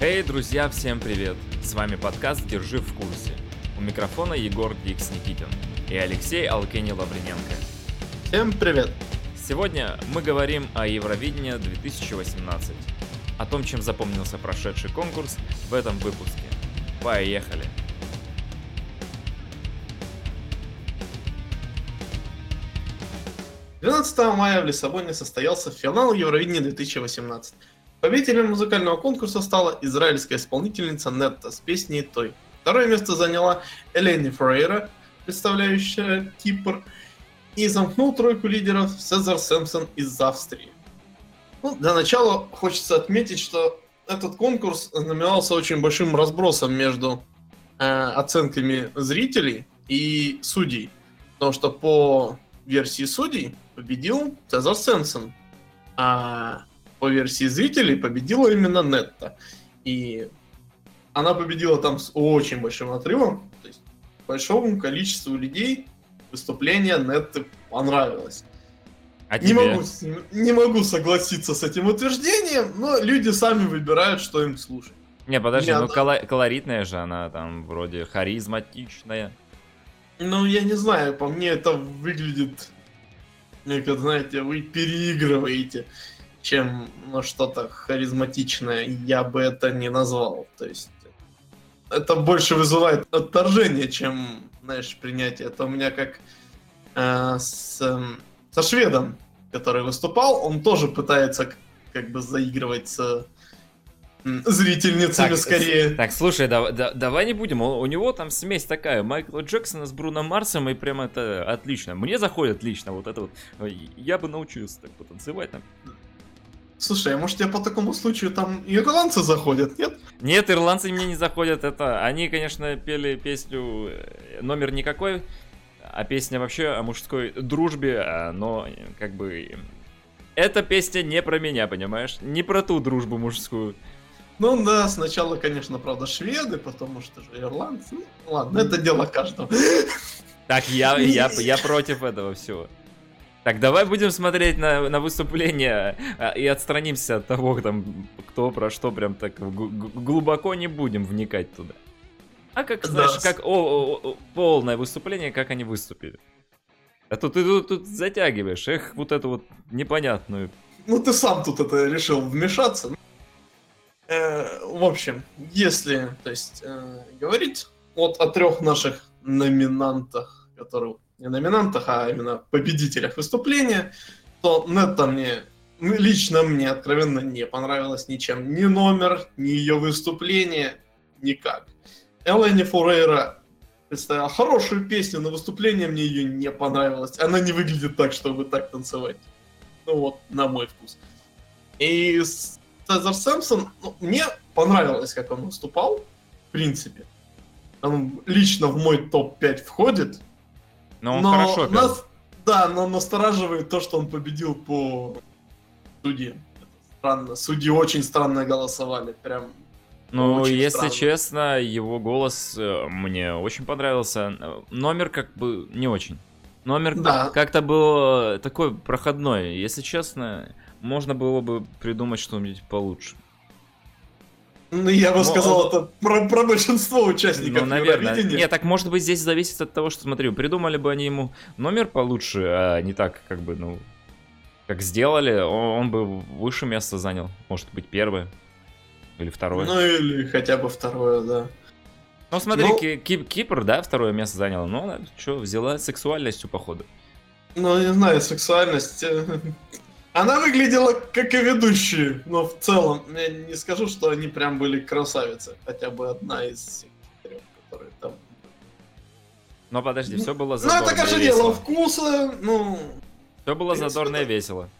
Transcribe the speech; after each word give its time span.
Эй, 0.00 0.24
друзья, 0.24 0.68
всем 0.68 0.98
привет! 0.98 1.36
С 1.62 1.72
вами 1.72 1.94
подкаст 1.94 2.44
«Держи 2.48 2.78
в 2.78 2.94
курсе». 2.94 3.32
У 3.78 3.80
микрофона 3.80 4.34
Егор 4.34 4.74
Дикс 4.84 5.12
Никитин 5.12 5.46
и 5.88 5.96
Алексей 5.96 6.46
Алкени 6.48 6.90
Лавриненко. 6.90 7.54
Всем 8.24 8.52
привет! 8.52 8.90
Сегодня 9.36 9.96
мы 10.12 10.20
говорим 10.20 10.66
о 10.74 10.88
Евровидении 10.88 11.52
2018. 11.52 12.74
О 13.38 13.46
том, 13.46 13.62
чем 13.62 13.82
запомнился 13.82 14.36
прошедший 14.36 14.90
конкурс 14.90 15.36
в 15.70 15.74
этом 15.74 15.96
выпуске. 16.00 16.42
Поехали! 17.00 17.64
12 23.80 24.18
мая 24.36 24.60
в 24.60 24.66
Лиссабоне 24.66 25.14
состоялся 25.14 25.70
финал 25.70 26.14
Евровидения 26.14 26.62
2018. 26.62 27.54
Победителем 28.04 28.50
музыкального 28.50 28.98
конкурса 28.98 29.40
стала 29.40 29.78
израильская 29.80 30.36
исполнительница 30.36 31.10
Нетта 31.10 31.50
с 31.50 31.60
песней 31.60 32.02
«Той». 32.02 32.34
Второе 32.60 32.86
место 32.86 33.16
заняла 33.16 33.62
Элени 33.94 34.28
Фрейра, 34.28 34.90
представляющая 35.24 36.30
Кипр, 36.36 36.84
и 37.56 37.66
замкнул 37.66 38.14
тройку 38.14 38.46
лидеров 38.46 38.90
Сезар 39.00 39.38
Сэмпсон 39.38 39.88
из 39.96 40.20
Австрии. 40.20 40.68
Ну, 41.62 41.76
для 41.76 41.94
начала 41.94 42.46
хочется 42.52 42.96
отметить, 42.96 43.38
что 43.38 43.80
этот 44.06 44.36
конкурс 44.36 44.90
знаменовался 44.92 45.54
очень 45.54 45.80
большим 45.80 46.14
разбросом 46.14 46.74
между 46.74 47.24
э, 47.78 47.86
оценками 47.86 48.90
зрителей 48.94 49.66
и 49.88 50.40
судей. 50.42 50.90
Потому 51.38 51.52
что 51.52 51.70
по 51.70 52.38
версии 52.66 53.04
судей 53.06 53.56
победил 53.74 54.36
Цезар 54.48 54.74
Сенсен, 54.74 55.32
а 55.96 56.64
по 57.04 57.10
версии 57.10 57.44
зрителей 57.48 57.96
победила 57.96 58.50
именно 58.50 58.82
Нетта. 58.82 59.36
И 59.84 60.30
она 61.12 61.34
победила 61.34 61.76
там 61.76 61.98
с 61.98 62.10
очень 62.14 62.62
большим 62.62 62.92
отрывом, 62.92 63.50
то 63.60 63.68
есть 63.68 63.82
большому 64.26 64.80
количеству 64.80 65.36
людей 65.36 65.86
выступление 66.32 66.96
Нетты 66.96 67.44
понравилось. 67.68 68.44
А 69.28 69.36
не, 69.36 69.52
могу, 69.52 69.82
не 70.32 70.52
могу 70.52 70.82
согласиться 70.82 71.54
с 71.54 71.62
этим 71.62 71.88
утверждением, 71.88 72.72
но 72.78 72.98
люди 73.00 73.28
сами 73.28 73.66
выбирают, 73.66 74.22
что 74.22 74.42
им 74.42 74.56
слушать. 74.56 74.94
Не, 75.26 75.42
подожди, 75.42 75.72
Меня 75.72 75.80
ну 75.80 75.92
она... 75.92 76.20
колоритная 76.20 76.86
же 76.86 76.96
она 76.96 77.28
там, 77.28 77.66
вроде 77.66 78.06
харизматичная. 78.06 79.30
Ну, 80.18 80.46
я 80.46 80.62
не 80.62 80.74
знаю, 80.74 81.12
по 81.12 81.28
мне 81.28 81.48
это 81.48 81.72
выглядит 81.72 82.70
как, 83.64 83.98
знаете, 83.98 84.42
вы 84.42 84.62
переигрываете, 84.62 85.86
чем 86.44 86.90
ну, 87.10 87.22
что-то 87.22 87.68
харизматичное, 87.70 88.84
я 88.84 89.24
бы 89.24 89.40
это 89.40 89.72
не 89.72 89.88
назвал. 89.88 90.46
То 90.58 90.66
есть 90.66 90.90
это 91.90 92.16
больше 92.16 92.54
вызывает 92.54 93.06
отторжение, 93.12 93.90
чем, 93.90 94.42
знаешь, 94.62 94.94
принятие. 95.00 95.48
Это 95.48 95.64
у 95.64 95.68
меня 95.68 95.90
как 95.90 96.20
э, 96.96 97.38
с, 97.38 97.80
э, 97.80 97.98
со 98.50 98.62
шведом, 98.62 99.16
который 99.52 99.82
выступал, 99.82 100.44
он 100.44 100.62
тоже 100.62 100.86
пытается 100.86 101.50
как 101.94 102.10
бы 102.10 102.20
заигрывать 102.20 102.88
с 102.88 103.26
зрительницами 104.24 105.28
так, 105.28 105.38
скорее. 105.38 105.90
Так, 105.90 106.12
слушай, 106.12 106.46
да, 106.46 106.70
да, 106.72 106.92
давай 106.92 107.24
не 107.24 107.32
будем. 107.32 107.62
У, 107.62 107.78
у 107.78 107.86
него 107.86 108.12
там 108.12 108.28
смесь 108.28 108.64
такая. 108.64 109.02
Майкла 109.02 109.40
Джексона 109.40 109.86
с 109.86 109.92
Бруно 109.92 110.22
Марсом, 110.22 110.68
и 110.68 110.74
прям 110.74 111.00
это 111.00 111.42
отлично. 111.50 111.94
Мне 111.94 112.18
заходит 112.18 112.62
лично 112.62 112.92
вот 112.92 113.06
это 113.06 113.22
вот. 113.22 113.30
Я 113.96 114.18
бы 114.18 114.28
научился 114.28 114.82
так 114.82 114.90
потанцевать 114.90 115.50
там. 115.50 115.62
Слушай, 116.78 117.14
а 117.14 117.18
может 117.18 117.38
тебе 117.38 117.48
по 117.48 117.60
такому 117.60 117.94
случаю 117.94 118.30
там 118.30 118.62
ирландцы 118.66 119.22
заходят, 119.22 119.78
нет? 119.78 119.96
Нет, 120.20 120.50
ирландцы 120.50 120.90
мне 120.90 121.06
не 121.06 121.16
заходят. 121.16 121.64
Это 121.64 122.04
они, 122.04 122.28
конечно, 122.28 122.76
пели 122.76 123.16
песню 123.16 123.88
э, 123.90 124.40
номер 124.42 124.72
никакой, 124.72 125.22
а 125.82 126.04
песня 126.04 126.40
вообще 126.40 126.68
о 126.68 126.82
мужской 126.82 127.32
дружбе, 127.32 128.00
а, 128.00 128.32
но 128.32 128.66
как 128.98 129.14
бы 129.14 129.56
эта 130.34 130.62
песня 130.62 131.02
не 131.02 131.22
про 131.22 131.38
меня, 131.38 131.68
понимаешь? 131.68 132.18
Не 132.20 132.42
про 132.42 132.62
ту 132.62 132.80
дружбу 132.80 133.18
мужскую. 133.18 133.74
Ну 134.38 134.64
да, 134.64 134.88
сначала, 134.88 135.36
конечно, 135.36 135.78
правда, 135.78 136.06
шведы, 136.06 136.58
потому 136.58 137.00
что 137.00 137.20
же 137.20 137.28
ирландцы. 137.40 137.94
Ну, 137.94 138.04
ладно, 138.26 138.58
это 138.58 138.78
дело 138.78 139.06
каждого. 139.06 139.48
Так, 140.48 140.68
я, 140.68 140.98
я, 140.98 141.30
я 141.38 141.56
против 141.62 142.02
этого 142.02 142.34
всего. 142.34 142.68
Так, 143.44 143.60
давай 143.60 143.84
будем 143.84 144.10
смотреть 144.10 144.56
на, 144.56 144.88
на 144.88 145.00
выступление 145.00 145.96
а, 146.18 146.30
и 146.30 146.46
отстранимся 146.46 147.16
от 147.16 147.26
того, 147.26 147.60
там, 147.60 148.08
кто 148.26 148.50
про 148.50 148.70
что, 148.70 148.90
прям 148.90 149.14
так 149.14 149.34
глубоко 149.38 150.54
не 150.54 150.66
будем 150.66 151.04
вникать 151.04 151.54
туда. 151.54 151.74
А 152.54 152.64
как, 152.64 152.86
знаешь, 152.86 153.20
да. 153.22 153.32
как 153.32 153.44
о, 153.44 153.52
о, 153.52 154.00
о, 154.02 154.16
полное 154.34 154.78
выступление, 154.78 155.30
как 155.30 155.50
они 155.50 155.62
выступили. 155.62 156.18
А 157.10 157.16
то 157.16 157.28
ты 157.28 157.44
тут, 157.44 157.68
тут 157.68 157.86
затягиваешь, 157.86 158.66
эх, 158.66 158.94
вот 158.94 159.12
эту 159.12 159.28
вот 159.28 159.44
непонятную. 159.70 160.50
Ну 160.86 160.98
ты 161.02 161.12
сам 161.12 161.44
тут 161.44 161.60
это 161.60 161.84
решил 161.84 162.22
вмешаться. 162.22 162.96
Э, 164.06 164.64
в 164.64 164.84
общем, 164.84 165.22
если, 165.52 166.16
то 166.22 166.30
есть, 166.30 166.62
э, 166.64 167.04
говорить 167.20 167.66
вот 167.94 168.16
о 168.20 168.28
трех 168.28 168.62
наших 168.62 169.04
номинантах, 169.22 170.48
которые 170.56 170.96
не 171.18 171.28
номинантах, 171.28 171.84
а 171.88 172.08
именно 172.08 172.42
победителях 172.50 173.16
выступления, 173.16 173.92
то 174.42 174.64
Нетта 174.68 175.06
мне 175.06 175.44
лично 175.80 176.42
мне 176.42 176.70
откровенно 176.70 177.20
не 177.20 177.46
понравилось 177.46 178.08
ничем. 178.08 178.54
Ни 178.54 178.64
номер, 178.64 179.28
ни 179.36 179.48
ее 179.48 179.78
выступление, 179.78 180.76
никак. 181.20 181.66
Элэни 182.24 182.62
Фурейра 182.62 183.42
представила 183.88 184.28
хорошую 184.28 184.88
песню, 184.88 185.20
но 185.20 185.30
выступление 185.30 185.88
мне 185.88 186.04
ее 186.04 186.24
не 186.24 186.50
понравилось. 186.50 187.18
Она 187.18 187.40
не 187.40 187.52
выглядит 187.52 187.96
так, 187.96 188.12
чтобы 188.12 188.44
так 188.44 188.70
танцевать. 188.70 189.16
Ну 189.86 189.96
вот, 189.98 190.20
на 190.30 190.48
мой 190.48 190.66
вкус. 190.66 190.98
И 191.78 192.20
Цезар 192.86 193.14
Сэмпсон, 193.14 193.70
ну, 193.82 193.96
мне 194.00 194.24
понравилось, 194.54 195.12
как 195.12 195.30
он 195.30 195.46
выступал, 195.46 195.98
в 196.48 196.52
принципе. 196.52 197.06
Он 197.82 198.22
лично 198.26 198.68
в 198.68 198.76
мой 198.76 199.08
топ-5 199.08 199.64
входит. 199.64 200.20
Но 201.04 201.18
он 201.18 201.22
но 201.22 201.32
хорошо 201.32 201.66
пел. 201.66 201.82
Нас, 201.82 202.04
да, 202.46 202.66
но 202.68 202.88
настораживает 202.88 203.68
то, 203.68 203.80
что 203.80 203.98
он 203.98 204.08
победил 204.08 204.54
по 204.54 205.14
судье. 206.02 206.34
странно. 206.98 207.36
Судьи 207.36 207.68
очень 207.68 208.02
странно 208.02 208.46
голосовали. 208.46 209.14
Прям 209.22 209.48
ну, 210.12 210.46
если 210.46 210.68
странно. 210.70 210.90
честно, 210.90 211.60
его 211.60 211.98
голос 211.98 212.56
э, 212.56 212.86
мне 212.88 213.34
очень 213.34 213.66
понравился. 213.66 214.62
Номер 214.70 215.10
как 215.10 215.34
бы 215.34 215.68
не 215.74 215.88
очень. 215.88 216.16
Номер 216.64 216.98
да. 216.98 217.28
как-то 217.28 217.60
был 217.60 218.38
такой 218.38 218.74
проходной. 218.74 219.56
Если 219.56 219.82
честно, 219.82 220.54
можно 220.80 221.14
было 221.14 221.42
бы 221.42 221.66
придумать 221.80 222.18
что-нибудь 222.18 222.62
получше. 222.70 223.14
Ну, 224.70 224.88
я 224.88 225.12
бы 225.12 225.24
сказал, 225.24 225.68
это 225.68 225.90
про, 226.00 226.28
про 226.28 226.44
большинство 226.44 227.04
участников 227.04 227.62
ну, 227.62 227.68
наверное. 227.68 228.22
Нет, 228.22 228.50
так 228.50 228.64
может 228.64 228.90
быть 228.90 229.02
здесь 229.02 229.20
зависит 229.20 229.60
от 229.60 229.72
того, 229.72 229.90
что, 229.90 230.02
смотри, 230.02 230.30
придумали 230.30 230.76
бы 230.76 230.90
они 230.90 231.04
ему 231.04 231.32
номер 231.56 231.86
получше, 231.86 232.44
а 232.44 232.80
не 232.80 232.92
так, 232.92 233.22
как 233.28 233.40
бы, 233.40 233.54
ну, 233.54 233.78
как 234.66 234.82
сделали, 234.82 235.40
он, 235.40 235.80
он 235.80 235.90
бы 235.90 236.20
выше 236.20 236.66
место 236.66 236.98
занял. 236.98 237.30
Может 237.48 237.68
быть, 237.72 237.86
первое. 237.86 238.28
Или 239.18 239.30
второе. 239.30 239.66
Ну, 239.66 239.80
или 239.80 240.26
хотя 240.26 240.56
бы 240.56 240.68
второе, 240.68 241.20
да. 241.20 241.46
Ну, 242.30 242.40
смотри, 242.40 242.64
ну, 242.64 242.78
Кип 242.78 243.28
Кипр, 243.28 243.62
да, 243.62 243.80
второе 243.82 244.12
место 244.12 244.38
занял. 244.38 244.66
Но 244.66 244.84
она 244.84 245.00
что, 245.16 245.36
взяла 245.36 245.78
сексуальностью, 245.78 246.48
походу. 246.48 246.84
Ну, 247.54 247.78
не 247.78 247.92
знаю, 247.92 248.20
сексуальность... 248.20 249.04
Она 250.14 250.38
выглядела 250.38 250.92
как 250.92 251.34
и 251.34 251.38
ведущие, 251.38 252.22
но 252.24 252.46
в 252.46 252.60
целом 252.60 253.02
я 253.16 253.28
не 253.30 253.56
скажу, 253.56 253.88
что 253.88 254.10
они 254.10 254.28
прям 254.28 254.60
были 254.60 254.78
красавицы. 254.78 255.56
Хотя 255.66 255.90
бы 255.90 256.08
одна 256.08 256.44
из 256.44 256.86
трех, 257.24 257.40
которые 257.64 257.90
там. 258.00 258.12
Но 259.72 259.82
подожди, 259.82 260.16
все 260.16 260.32
было 260.32 260.56
задорно 260.56 260.80
Ну, 260.82 260.86
это, 260.86 260.96
конечно, 260.96 261.18
дело 261.18 261.52
вкуса, 261.52 262.32
ну... 262.40 262.78
Все 263.42 263.56
было 263.56 263.74
задорно 263.74 264.18
и 264.18 264.24
весело. 264.24 264.70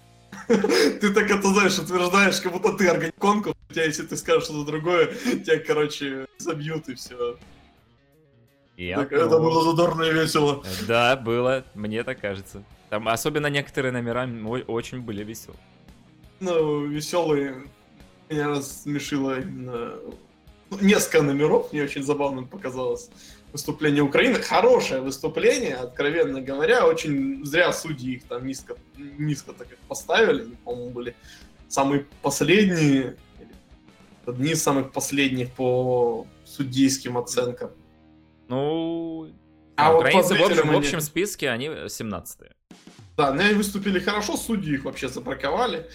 Ты 0.48 1.12
так 1.12 1.30
это, 1.30 1.46
знаешь, 1.48 1.78
утверждаешь, 1.78 2.40
как 2.40 2.52
будто 2.52 2.72
ты 2.72 2.88
организуешь 2.88 3.14
конкурс, 3.18 3.56
у 3.68 3.72
тебя, 3.72 3.84
если 3.84 4.02
ты 4.02 4.16
скажешь 4.16 4.44
что-то 4.44 4.64
другое, 4.64 5.14
тебя, 5.14 5.58
короче, 5.58 6.26
забьют 6.38 6.88
и 6.88 6.94
все. 6.94 7.36
Я 8.76 8.96
так, 8.96 9.12
это 9.12 9.38
было 9.38 9.62
задорно 9.62 10.02
и 10.02 10.12
весело. 10.12 10.64
Да, 10.88 11.16
было, 11.16 11.64
мне 11.74 12.02
так 12.02 12.20
кажется. 12.20 12.64
Там 12.90 13.08
особенно 13.08 13.46
некоторые 13.46 13.92
номера 13.92 14.28
очень 14.66 15.00
были 15.00 15.22
веселые. 15.22 15.60
Ну, 16.40 16.86
веселые. 16.86 17.64
Меня 18.28 18.48
рассмешило 18.48 19.40
именно 19.40 19.94
ну, 20.70 20.78
несколько 20.80 21.22
номеров, 21.22 21.72
мне 21.72 21.82
очень 21.84 22.02
забавным 22.02 22.48
показалось 22.48 23.10
выступление 23.52 24.02
Украины. 24.02 24.40
Хорошее 24.40 25.00
выступление, 25.00 25.76
откровенно 25.76 26.40
говоря. 26.40 26.86
Очень 26.86 27.44
зря 27.44 27.72
судьи 27.72 28.16
их 28.16 28.24
там 28.24 28.46
низко, 28.46 28.76
низко 28.96 29.52
так 29.52 29.72
их 29.72 29.78
поставили. 29.88 30.42
Они, 30.42 30.56
по-моему, 30.64 30.90
были 30.90 31.14
самые 31.68 32.06
последние. 32.22 33.16
Одни 34.26 34.52
из 34.52 34.62
самых 34.62 34.92
последних 34.92 35.52
по 35.52 36.26
судейским 36.44 37.18
оценкам. 37.18 37.70
Ну, 38.48 39.32
А 39.76 39.88
а 39.88 39.92
вот 39.92 40.00
украинцы 40.00 40.34
по 40.36 40.42
в 40.42 40.46
общем, 40.46 40.68
в 40.72 40.76
общем 40.76 41.00
списке 41.00 41.50
они 41.50 41.70
17 41.88 42.40
Да, 43.16 43.32
но 43.32 43.42
они 43.42 43.54
выступили 43.54 43.98
хорошо, 44.00 44.36
судьи 44.36 44.74
их 44.74 44.84
вообще 44.84 45.08
забраковали. 45.08 45.90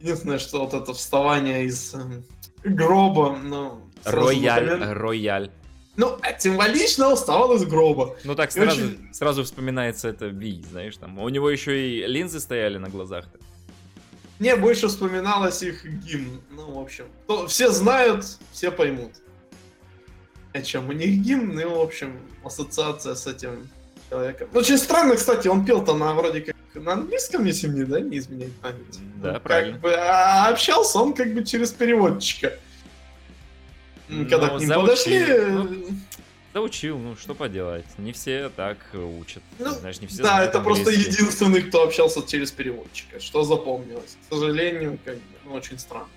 Единственное, 0.00 0.38
что 0.38 0.60
вот 0.64 0.74
это 0.74 0.92
вставание 0.92 1.64
из 1.64 1.94
эм, 1.94 2.24
гроба, 2.64 3.38
ну... 3.42 3.90
Рояль, 4.04 4.64
напомин- 4.64 4.92
рояль. 4.92 5.50
Ну, 5.96 6.18
а 6.22 6.38
символично 6.38 7.14
вставал 7.14 7.54
из 7.54 7.64
гроба. 7.64 8.16
Ну 8.24 8.34
так 8.34 8.48
И 8.50 8.52
сразу, 8.52 8.82
очень- 8.82 9.08
сразу 9.12 9.44
вспоминается 9.44 10.08
это 10.08 10.26
Ви, 10.26 10.64
знаешь, 10.70 10.96
там. 10.96 11.18
У 11.18 11.28
него 11.28 11.50
еще 11.50 11.72
и 11.88 12.06
линзы 12.06 12.40
стояли 12.40 12.78
на 12.78 12.88
глазах. 12.88 13.26
Мне 14.38 14.56
больше 14.56 14.88
вспоминалось 14.88 15.62
их 15.62 15.84
гимн. 15.84 16.40
Ну, 16.50 16.72
в 16.72 16.78
общем, 16.80 17.04
то 17.28 17.46
все 17.46 17.70
знают, 17.70 18.24
все 18.50 18.72
поймут. 18.72 19.12
О 20.52 20.60
чем 20.60 20.88
у 20.88 20.92
них 20.92 21.20
гимн, 21.22 21.58
и, 21.58 21.64
в 21.64 21.80
общем, 21.80 22.20
ассоциация 22.44 23.14
с 23.14 23.26
этим 23.26 23.68
человеком. 24.10 24.48
Ну, 24.52 24.60
Очень 24.60 24.78
странно, 24.78 25.16
кстати, 25.16 25.48
он 25.48 25.64
пел-то 25.64 25.94
на 25.94 26.12
вроде 26.14 26.42
как 26.42 26.56
на 26.74 26.92
английском, 26.94 27.44
если 27.44 27.68
мне, 27.68 27.84
да, 27.84 28.00
не 28.00 28.18
изменяет 28.18 28.52
память. 28.60 28.98
Да, 29.16 29.34
Ну, 29.34 29.40
правильно. 29.40 29.72
Как 29.72 29.80
бы, 29.82 29.94
а 29.94 30.48
общался 30.48 30.98
он 30.98 31.14
как 31.14 31.32
бы 31.34 31.44
через 31.44 31.70
переводчика. 31.72 32.52
М, 34.08 34.28
Когда 34.28 34.48
Ну, 34.48 34.56
к 34.56 34.60
ним 34.60 34.68
заучил. 34.68 34.82
подошли, 34.86 35.26
Ну, 35.50 35.64
э, 35.64 35.76
Заучил, 36.54 36.98
ну 36.98 37.16
что 37.16 37.34
поделать. 37.34 37.86
Не 37.96 38.12
все 38.12 38.50
так 38.54 38.76
учат. 38.94 39.42
Ну, 39.58 39.70
Знаешь, 39.70 40.00
не 40.02 40.06
все 40.06 40.22
да, 40.22 40.44
это 40.44 40.60
просто 40.60 40.90
единственный, 40.90 41.62
кто 41.62 41.82
общался 41.84 42.20
через 42.26 42.50
переводчика, 42.52 43.20
что 43.20 43.42
запомнилось. 43.42 44.18
К 44.28 44.34
сожалению, 44.34 44.98
как 45.02 45.14
бы, 45.14 45.22
ну, 45.46 45.54
очень 45.54 45.78
странно. 45.78 46.08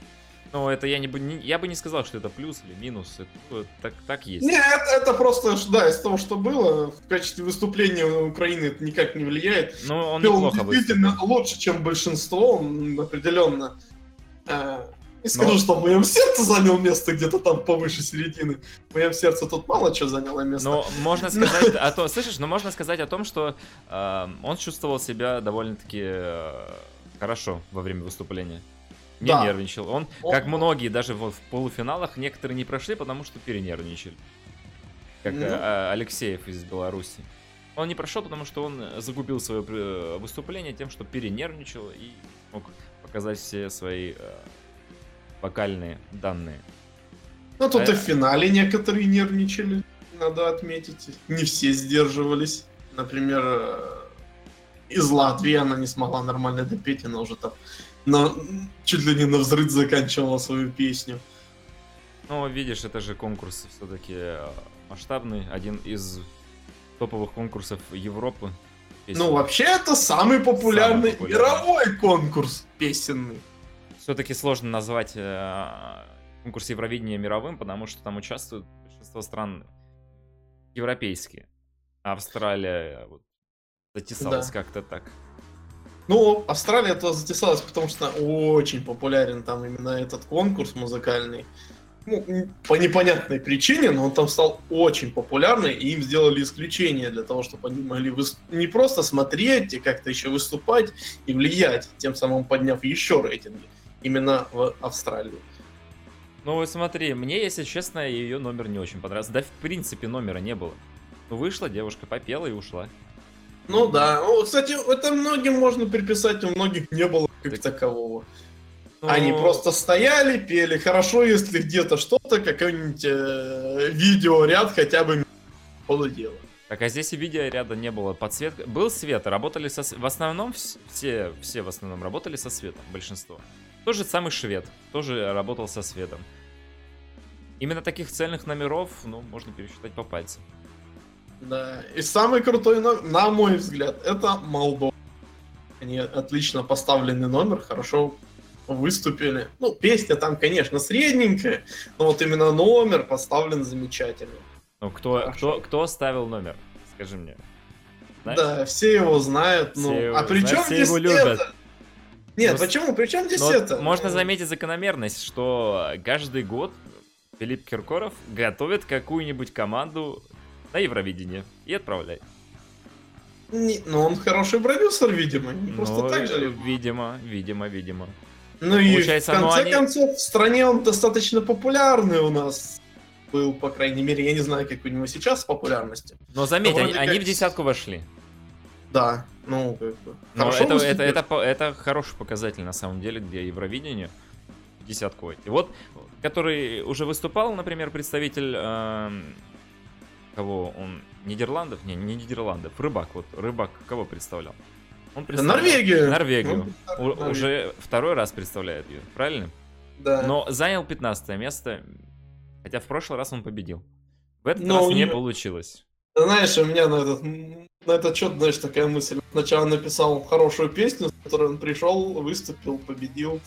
Ну, 0.55 0.69
это 0.69 0.87
я 0.87 0.99
не, 0.99 1.07
бы- 1.07 1.19
не- 1.19 1.41
я 1.41 1.59
бы 1.59 1.67
не 1.67 1.75
сказал, 1.75 2.05
что 2.05 2.17
это 2.17 2.29
плюс 2.29 2.61
или 2.65 2.73
минус. 2.79 3.17
Это 3.19 3.65
так, 3.81 3.93
так 4.07 4.25
есть. 4.25 4.45
Нет, 4.45 4.63
это 4.95 5.13
просто, 5.13 5.53
да, 5.69 5.89
из 5.89 5.99
того, 5.99 6.17
что 6.17 6.37
было, 6.37 6.91
в 6.91 7.07
качестве 7.09 7.43
выступления 7.43 8.05
Украины 8.05 8.67
это 8.67 8.81
никак 8.81 9.15
не 9.15 9.25
влияет. 9.25 9.75
Ну, 9.85 9.97
он 9.97 10.21
Пел 10.21 10.35
неплохо 10.37 10.59
действительно 10.63 11.09
выступил. 11.09 11.33
лучше, 11.35 11.59
чем 11.59 11.83
большинство, 11.83 12.59
он 12.59 12.97
определенно. 12.97 13.77
э, 14.47 14.85
не 15.23 15.29
скажу, 15.29 15.53
Но- 15.53 15.59
что 15.59 15.73
в 15.75 15.81
моем 15.81 16.05
сердце 16.05 16.43
занял 16.43 16.77
место 16.77 17.11
где-то 17.13 17.39
там 17.39 17.61
повыше 17.65 18.01
середины. 18.01 18.59
В 18.91 18.93
моем 18.93 19.11
сердце 19.11 19.47
тут 19.47 19.67
мало 19.67 19.93
что 19.93 20.07
заняло 20.07 20.39
место. 20.41 20.69
Но 20.69 20.85
можно 21.01 21.29
сказать 21.31 21.75
о 21.75 21.91
том, 21.91 22.07
слышишь, 22.07 22.39
но 22.39 22.47
можно 22.47 22.71
сказать 22.71 23.01
о 23.01 23.07
том, 23.07 23.25
что 23.25 23.55
э, 23.89 24.27
он 24.41 24.55
чувствовал 24.55 25.01
себя 25.01 25.41
довольно-таки 25.41 25.99
э, 26.01 26.69
хорошо 27.19 27.59
во 27.73 27.81
время 27.81 28.03
выступления. 28.05 28.61
Не 29.21 29.27
Да. 29.27 29.43
нервничал. 29.45 29.87
Он, 29.89 30.07
Он- 30.21 30.31
как 30.31 30.45
многие, 30.45 30.89
даже 30.89 31.13
вот 31.13 31.33
в 31.33 31.39
полуфиналах, 31.51 32.17
некоторые 32.17 32.55
не 32.57 32.65
прошли, 32.65 32.95
потому 32.95 33.23
что 33.23 33.39
перенервничали. 33.39 34.15
Как 35.23 35.33
э, 35.33 35.37
Ну. 35.37 35.45
э, 35.45 35.91
Алексеев 35.91 36.47
из 36.47 36.63
Беларуси. 36.63 37.23
Он 37.75 37.87
не 37.87 37.95
прошел, 37.95 38.21
потому 38.21 38.45
что 38.45 38.63
он 38.63 38.83
загубил 38.97 39.39
свое 39.39 39.63
э, 39.67 40.17
выступление 40.19 40.73
тем, 40.73 40.89
что 40.89 41.03
перенервничал 41.03 41.89
и 41.89 42.11
мог 42.51 42.63
показать 43.03 43.37
все 43.39 43.69
свои 43.69 44.13
э, 44.17 44.33
вокальные 45.41 45.97
данные. 46.11 46.59
Ну, 47.59 47.69
тут 47.69 47.87
э, 47.89 47.91
и 47.93 47.95
в 47.95 47.99
финале 47.99 48.49
некоторые 48.49 49.05
нервничали, 49.07 49.83
надо 50.19 50.49
отметить. 50.49 51.09
Не 51.27 51.43
все 51.43 51.71
сдерживались. 51.71 52.65
Например, 52.93 53.41
э, 53.43 53.95
из 54.89 55.09
Латвии 55.09 55.55
она 55.55 55.75
не 55.77 55.87
смогла 55.87 56.23
нормально 56.23 56.63
допеть, 56.63 57.03
она 57.05 57.19
уже 57.19 57.35
там 57.35 57.53
на, 58.05 58.31
чуть 58.83 59.03
ли 59.05 59.15
не 59.15 59.25
на 59.25 59.37
взрыв 59.39 59.69
заканчивала 59.71 60.37
свою 60.37 60.71
песню. 60.71 61.19
Ну, 62.29 62.47
видишь, 62.47 62.83
это 62.85 62.99
же 63.01 63.15
конкурс 63.15 63.67
все-таки 63.69 64.37
масштабный, 64.89 65.47
один 65.51 65.75
из 65.85 66.19
топовых 66.99 67.31
конкурсов 67.33 67.79
Европы. 67.91 68.51
Ну, 69.07 69.31
вообще, 69.33 69.65
это 69.65 69.95
самый 69.95 70.39
популярный, 70.39 71.11
Самый 71.11 71.11
популярный. 71.11 71.59
мировой 71.59 71.97
конкурс 71.97 72.65
песенный. 72.79 73.39
все-таки 73.99 74.33
сложно 74.33 74.69
назвать 74.69 75.13
э, 75.15 76.03
конкурс 76.43 76.69
Евровидения 76.71 77.17
мировым, 77.19 77.57
потому 77.57 77.85
что 77.85 78.01
там 78.03 78.17
участвуют 78.17 78.65
большинство 78.83 79.21
стран 79.21 79.65
европейские. 80.73 81.47
Австралия 82.01 83.05
вот, 83.07 83.21
затесалась 83.93 84.47
Да. 84.47 84.53
как-то 84.53 84.81
так. 84.81 85.03
Ну, 86.07 86.45
Австралия 86.47 86.93
то 86.95 87.13
затесалась, 87.13 87.61
потому 87.61 87.87
что 87.87 88.09
очень 88.09 88.83
популярен 88.83 89.43
там 89.43 89.65
именно 89.65 89.89
этот 89.89 90.25
конкурс 90.25 90.75
музыкальный. 90.75 91.45
Ну, 92.05 92.47
по 92.67 92.75
непонятной 92.75 93.39
причине, 93.39 93.89
но 93.89 94.05
он 94.05 94.11
там 94.11 94.27
стал 94.27 94.61
очень 94.69 95.11
популярный, 95.11 95.73
и 95.73 95.93
им 95.93 96.03
сделали 96.03 96.43
исключение 96.43 97.09
для 97.09 97.23
того, 97.23 97.41
чтобы 97.41 97.69
они 97.69 97.81
могли 97.81 98.11
выс- 98.11 98.37
не 98.51 98.67
просто 98.67 99.01
смотреть 99.01 99.73
и 99.73 99.79
как-то 99.79 100.11
еще 100.11 100.29
выступать 100.29 100.93
и 101.25 101.33
влиять, 101.33 101.89
тем 101.97 102.13
самым 102.13 102.43
подняв 102.43 102.83
еще 102.83 103.23
рейтинги 103.27 103.63
именно 104.03 104.47
в 104.53 104.75
Австралии. 104.81 105.39
Ну 106.43 106.53
вот 106.53 106.69
смотри, 106.69 107.15
мне, 107.15 107.41
если 107.41 107.63
честно, 107.63 108.07
ее 108.07 108.37
номер 108.37 108.67
не 108.67 108.77
очень 108.77 109.01
понравился. 109.01 109.31
Да, 109.31 109.41
в 109.41 109.49
принципе, 109.63 110.07
номера 110.07 110.37
не 110.37 110.53
было. 110.53 110.73
Ну, 111.31 111.37
вышла 111.37 111.69
девушка, 111.69 112.05
попела 112.05 112.45
и 112.45 112.51
ушла. 112.51 112.87
Ну 113.67 113.87
да, 113.87 114.21
ну, 114.21 114.43
кстати, 114.43 114.73
это 114.91 115.11
многим 115.11 115.53
можно 115.59 115.85
приписать, 115.87 116.43
у 116.43 116.49
многих 116.49 116.91
не 116.91 117.07
было 117.07 117.27
как 117.41 117.51
Так- 117.53 117.61
такового. 117.61 118.23
Ну, 119.01 119.09
Они 119.09 119.31
просто 119.33 119.71
стояли, 119.71 120.37
пели. 120.39 120.77
Хорошо, 120.77 121.23
если 121.23 121.61
где-то 121.61 121.97
что-то, 121.97 122.39
какой-нибудь 122.41 123.05
э, 123.05 123.89
видеоряд 123.91 124.71
хотя 124.73 125.03
бы 125.03 125.23
полудела. 125.85 126.33
Так, 126.69 126.81
а 126.81 126.89
здесь 126.89 127.13
и 127.13 127.17
видеоряда 127.17 127.75
не 127.75 127.91
было. 127.91 128.13
Подсветка... 128.13 128.65
Был 128.65 128.89
свет, 128.89 129.27
работали 129.27 129.67
со... 129.67 129.83
В 129.83 130.05
основном 130.05 130.51
вс- 130.51 130.79
все, 130.91 131.33
все 131.41 131.61
в 131.61 131.67
основном 131.67 132.01
работали 132.01 132.35
со 132.35 132.49
светом, 132.49 132.81
большинство. 132.91 133.39
Тот 133.83 133.95
же 133.95 134.03
самый 134.03 134.31
швед, 134.31 134.65
тоже 134.91 135.31
работал 135.33 135.67
со 135.67 135.83
светом. 135.83 136.19
Именно 137.59 137.81
таких 137.83 138.09
цельных 138.09 138.47
номеров, 138.47 138.89
ну, 139.03 139.21
можно 139.21 139.51
пересчитать 139.53 139.91
по 139.91 140.03
пальцам. 140.03 140.41
Да. 141.41 141.81
И 141.95 142.01
самый 142.01 142.41
крутой 142.41 142.79
номер, 142.81 143.03
на 143.03 143.29
мой 143.29 143.57
взгляд, 143.57 143.95
это 144.05 144.37
Молдова. 144.37 144.93
Они 145.81 145.97
отлично 145.99 146.63
поставленный 146.63 147.27
номер, 147.27 147.59
хорошо 147.61 148.15
выступили. 148.67 149.47
Ну, 149.59 149.73
песня 149.75 150.15
там, 150.15 150.37
конечно, 150.37 150.79
средненькая, 150.79 151.63
но 151.99 152.05
вот 152.07 152.21
именно 152.21 152.51
номер 152.51 153.03
поставлен 153.03 153.63
замечательно. 153.63 154.33
Ну, 154.81 154.89
кто, 154.89 155.19
Хорошо. 155.19 155.31
кто, 155.37 155.61
кто 155.61 155.87
ставил 155.87 156.25
номер? 156.27 156.55
Скажи 156.95 157.17
мне. 157.17 157.35
Знаешь? 158.23 158.39
Да, 158.39 158.65
все 158.65 158.93
его 158.95 159.19
знают. 159.19 159.73
Ну, 159.75 159.93
Все 159.93 160.05
его 160.07 160.17
а 160.17 160.23
при 160.23 160.39
чем 160.41 160.63
все 160.63 160.75
здесь 160.75 160.87
его 160.87 160.97
любят. 160.97 161.17
это? 161.27 161.51
Нет, 162.37 162.51
Ну, 162.53 162.57
с- 162.57 162.61
почему? 162.61 162.95
При 162.95 163.05
чем 163.05 163.25
здесь 163.27 163.39
Но 163.41 163.51
это? 163.51 163.77
можно 163.77 164.09
Ну, 164.09 164.13
заметить 164.15 164.47
закономерность, 164.47 165.21
что 165.21 165.91
каждый 166.03 166.41
год 166.43 166.71
Филипп 167.39 167.65
Киркоров 167.69 168.13
готовит 168.29 168.85
какую-нибудь 168.85 169.53
команду 169.53 170.23
на 170.73 170.77
Евровидение 170.79 171.43
и 171.65 171.73
отправляет. 171.73 172.21
не- 173.51 173.81
ну, 173.85 174.01
он 174.01 174.15
хороший 174.15 174.59
продюсер, 174.59 175.11
видимо. 175.13 175.53
Не 175.53 175.71
просто 175.71 175.95
Ну, 176.01 176.09
так 176.09 176.27
же. 176.27 176.49
Видимо, 176.65 177.17
видимо, 177.23 177.67
видимо. 177.67 178.07
Ну 178.61 178.77
и 178.77 178.91
Получается, 178.93 179.33
в 179.33 179.35
ну, 179.41 179.47
конце 179.47 179.61
они- 179.61 179.71
концов, 179.71 180.15
в 180.15 180.19
стране 180.19 180.65
он 180.65 180.83
достаточно 180.83 181.41
популярный 181.41 182.19
у 182.19 182.29
нас 182.29 182.81
был, 183.31 183.53
по 183.53 183.69
крайней 183.69 184.01
мере. 184.03 184.23
Я 184.25 184.33
не 184.33 184.39
знаю, 184.41 184.67
как 184.67 184.83
у 184.85 184.87
него 184.87 185.05
сейчас 185.07 185.41
с 185.41 185.45
популярностью. 185.45 186.17
Но 186.33 186.45
заметь, 186.45 186.75
они, 186.75 186.83
вроде 186.85 186.99
они 186.99 187.13
как- 187.13 187.21
в 187.21 187.25
десятку 187.25 187.63
вошли. 187.63 188.01
Да, 188.91 189.25
ну, 189.45 189.75
как 189.79 189.95
бы. 190.03 190.15
Но 190.35 190.49
это, 190.49 190.73
выступил. 190.73 190.79
это, 190.79 191.03
это, 191.03 191.35
это 191.41 191.73
хороший 191.73 192.15
показатель, 192.17 192.63
на 192.63 192.73
самом 192.73 193.01
деле, 193.01 193.19
для 193.19 193.41
Евровидения. 193.41 194.09
Десятку 194.87 195.25
войти. 195.27 195.49
Вот, 195.49 195.69
который 196.21 196.81
уже 196.83 197.05
выступал, 197.05 197.53
например, 197.55 197.89
представитель... 197.91 198.53
эм, 198.55 199.35
кого 200.35 200.73
он? 200.77 201.01
Нидерландов? 201.25 201.83
Не, 201.85 201.95
не 201.95 202.15
Нидерландов. 202.15 202.79
Рыбак. 202.79 203.09
Вот 203.13 203.25
Рыбак 203.35 203.71
кого 203.87 204.05
представлял? 204.05 204.53
Он 205.15 205.25
представлял 205.25 205.57
Норвегию. 205.57 206.09
Норвегию. 206.09 206.57
Ну, 206.57 206.63
У- 207.03 207.07
Норвегию. 207.07 207.31
уже 207.31 207.73
второй 207.79 208.13
раз 208.13 208.31
представляет 208.31 208.89
ее, 208.89 208.99
правильно? 209.15 209.49
Да. 209.99 210.21
Но 210.23 210.45
занял 210.49 210.83
15 210.83 211.37
место, 211.37 211.83
хотя 212.63 212.79
в 212.79 212.83
прошлый 212.83 213.17
раз 213.17 213.31
он 213.33 213.43
победил. 213.43 213.81
В 214.43 214.47
этот 214.47 214.63
Но 214.65 214.79
раз 214.79 214.87
у 214.87 214.91
не 214.91 215.01
него- 215.01 215.13
получилось. 215.13 215.85
Знаешь, 216.15 216.57
у 216.57 216.65
меня 216.65 216.87
на 216.87 216.95
этот, 216.95 217.23
на 217.23 217.91
этот 217.93 218.15
счет, 218.15 218.33
знаешь, 218.37 218.57
такая 218.57 218.87
мысль. 218.87 219.19
Сначала 219.31 219.65
написал 219.65 220.21
хорошую 220.23 220.69
песню, 220.69 221.09
с 221.09 221.13
которой 221.23 221.49
он 221.49 221.57
пришел, 221.57 222.13
выступил, 222.21 222.77
победил. 222.77 223.41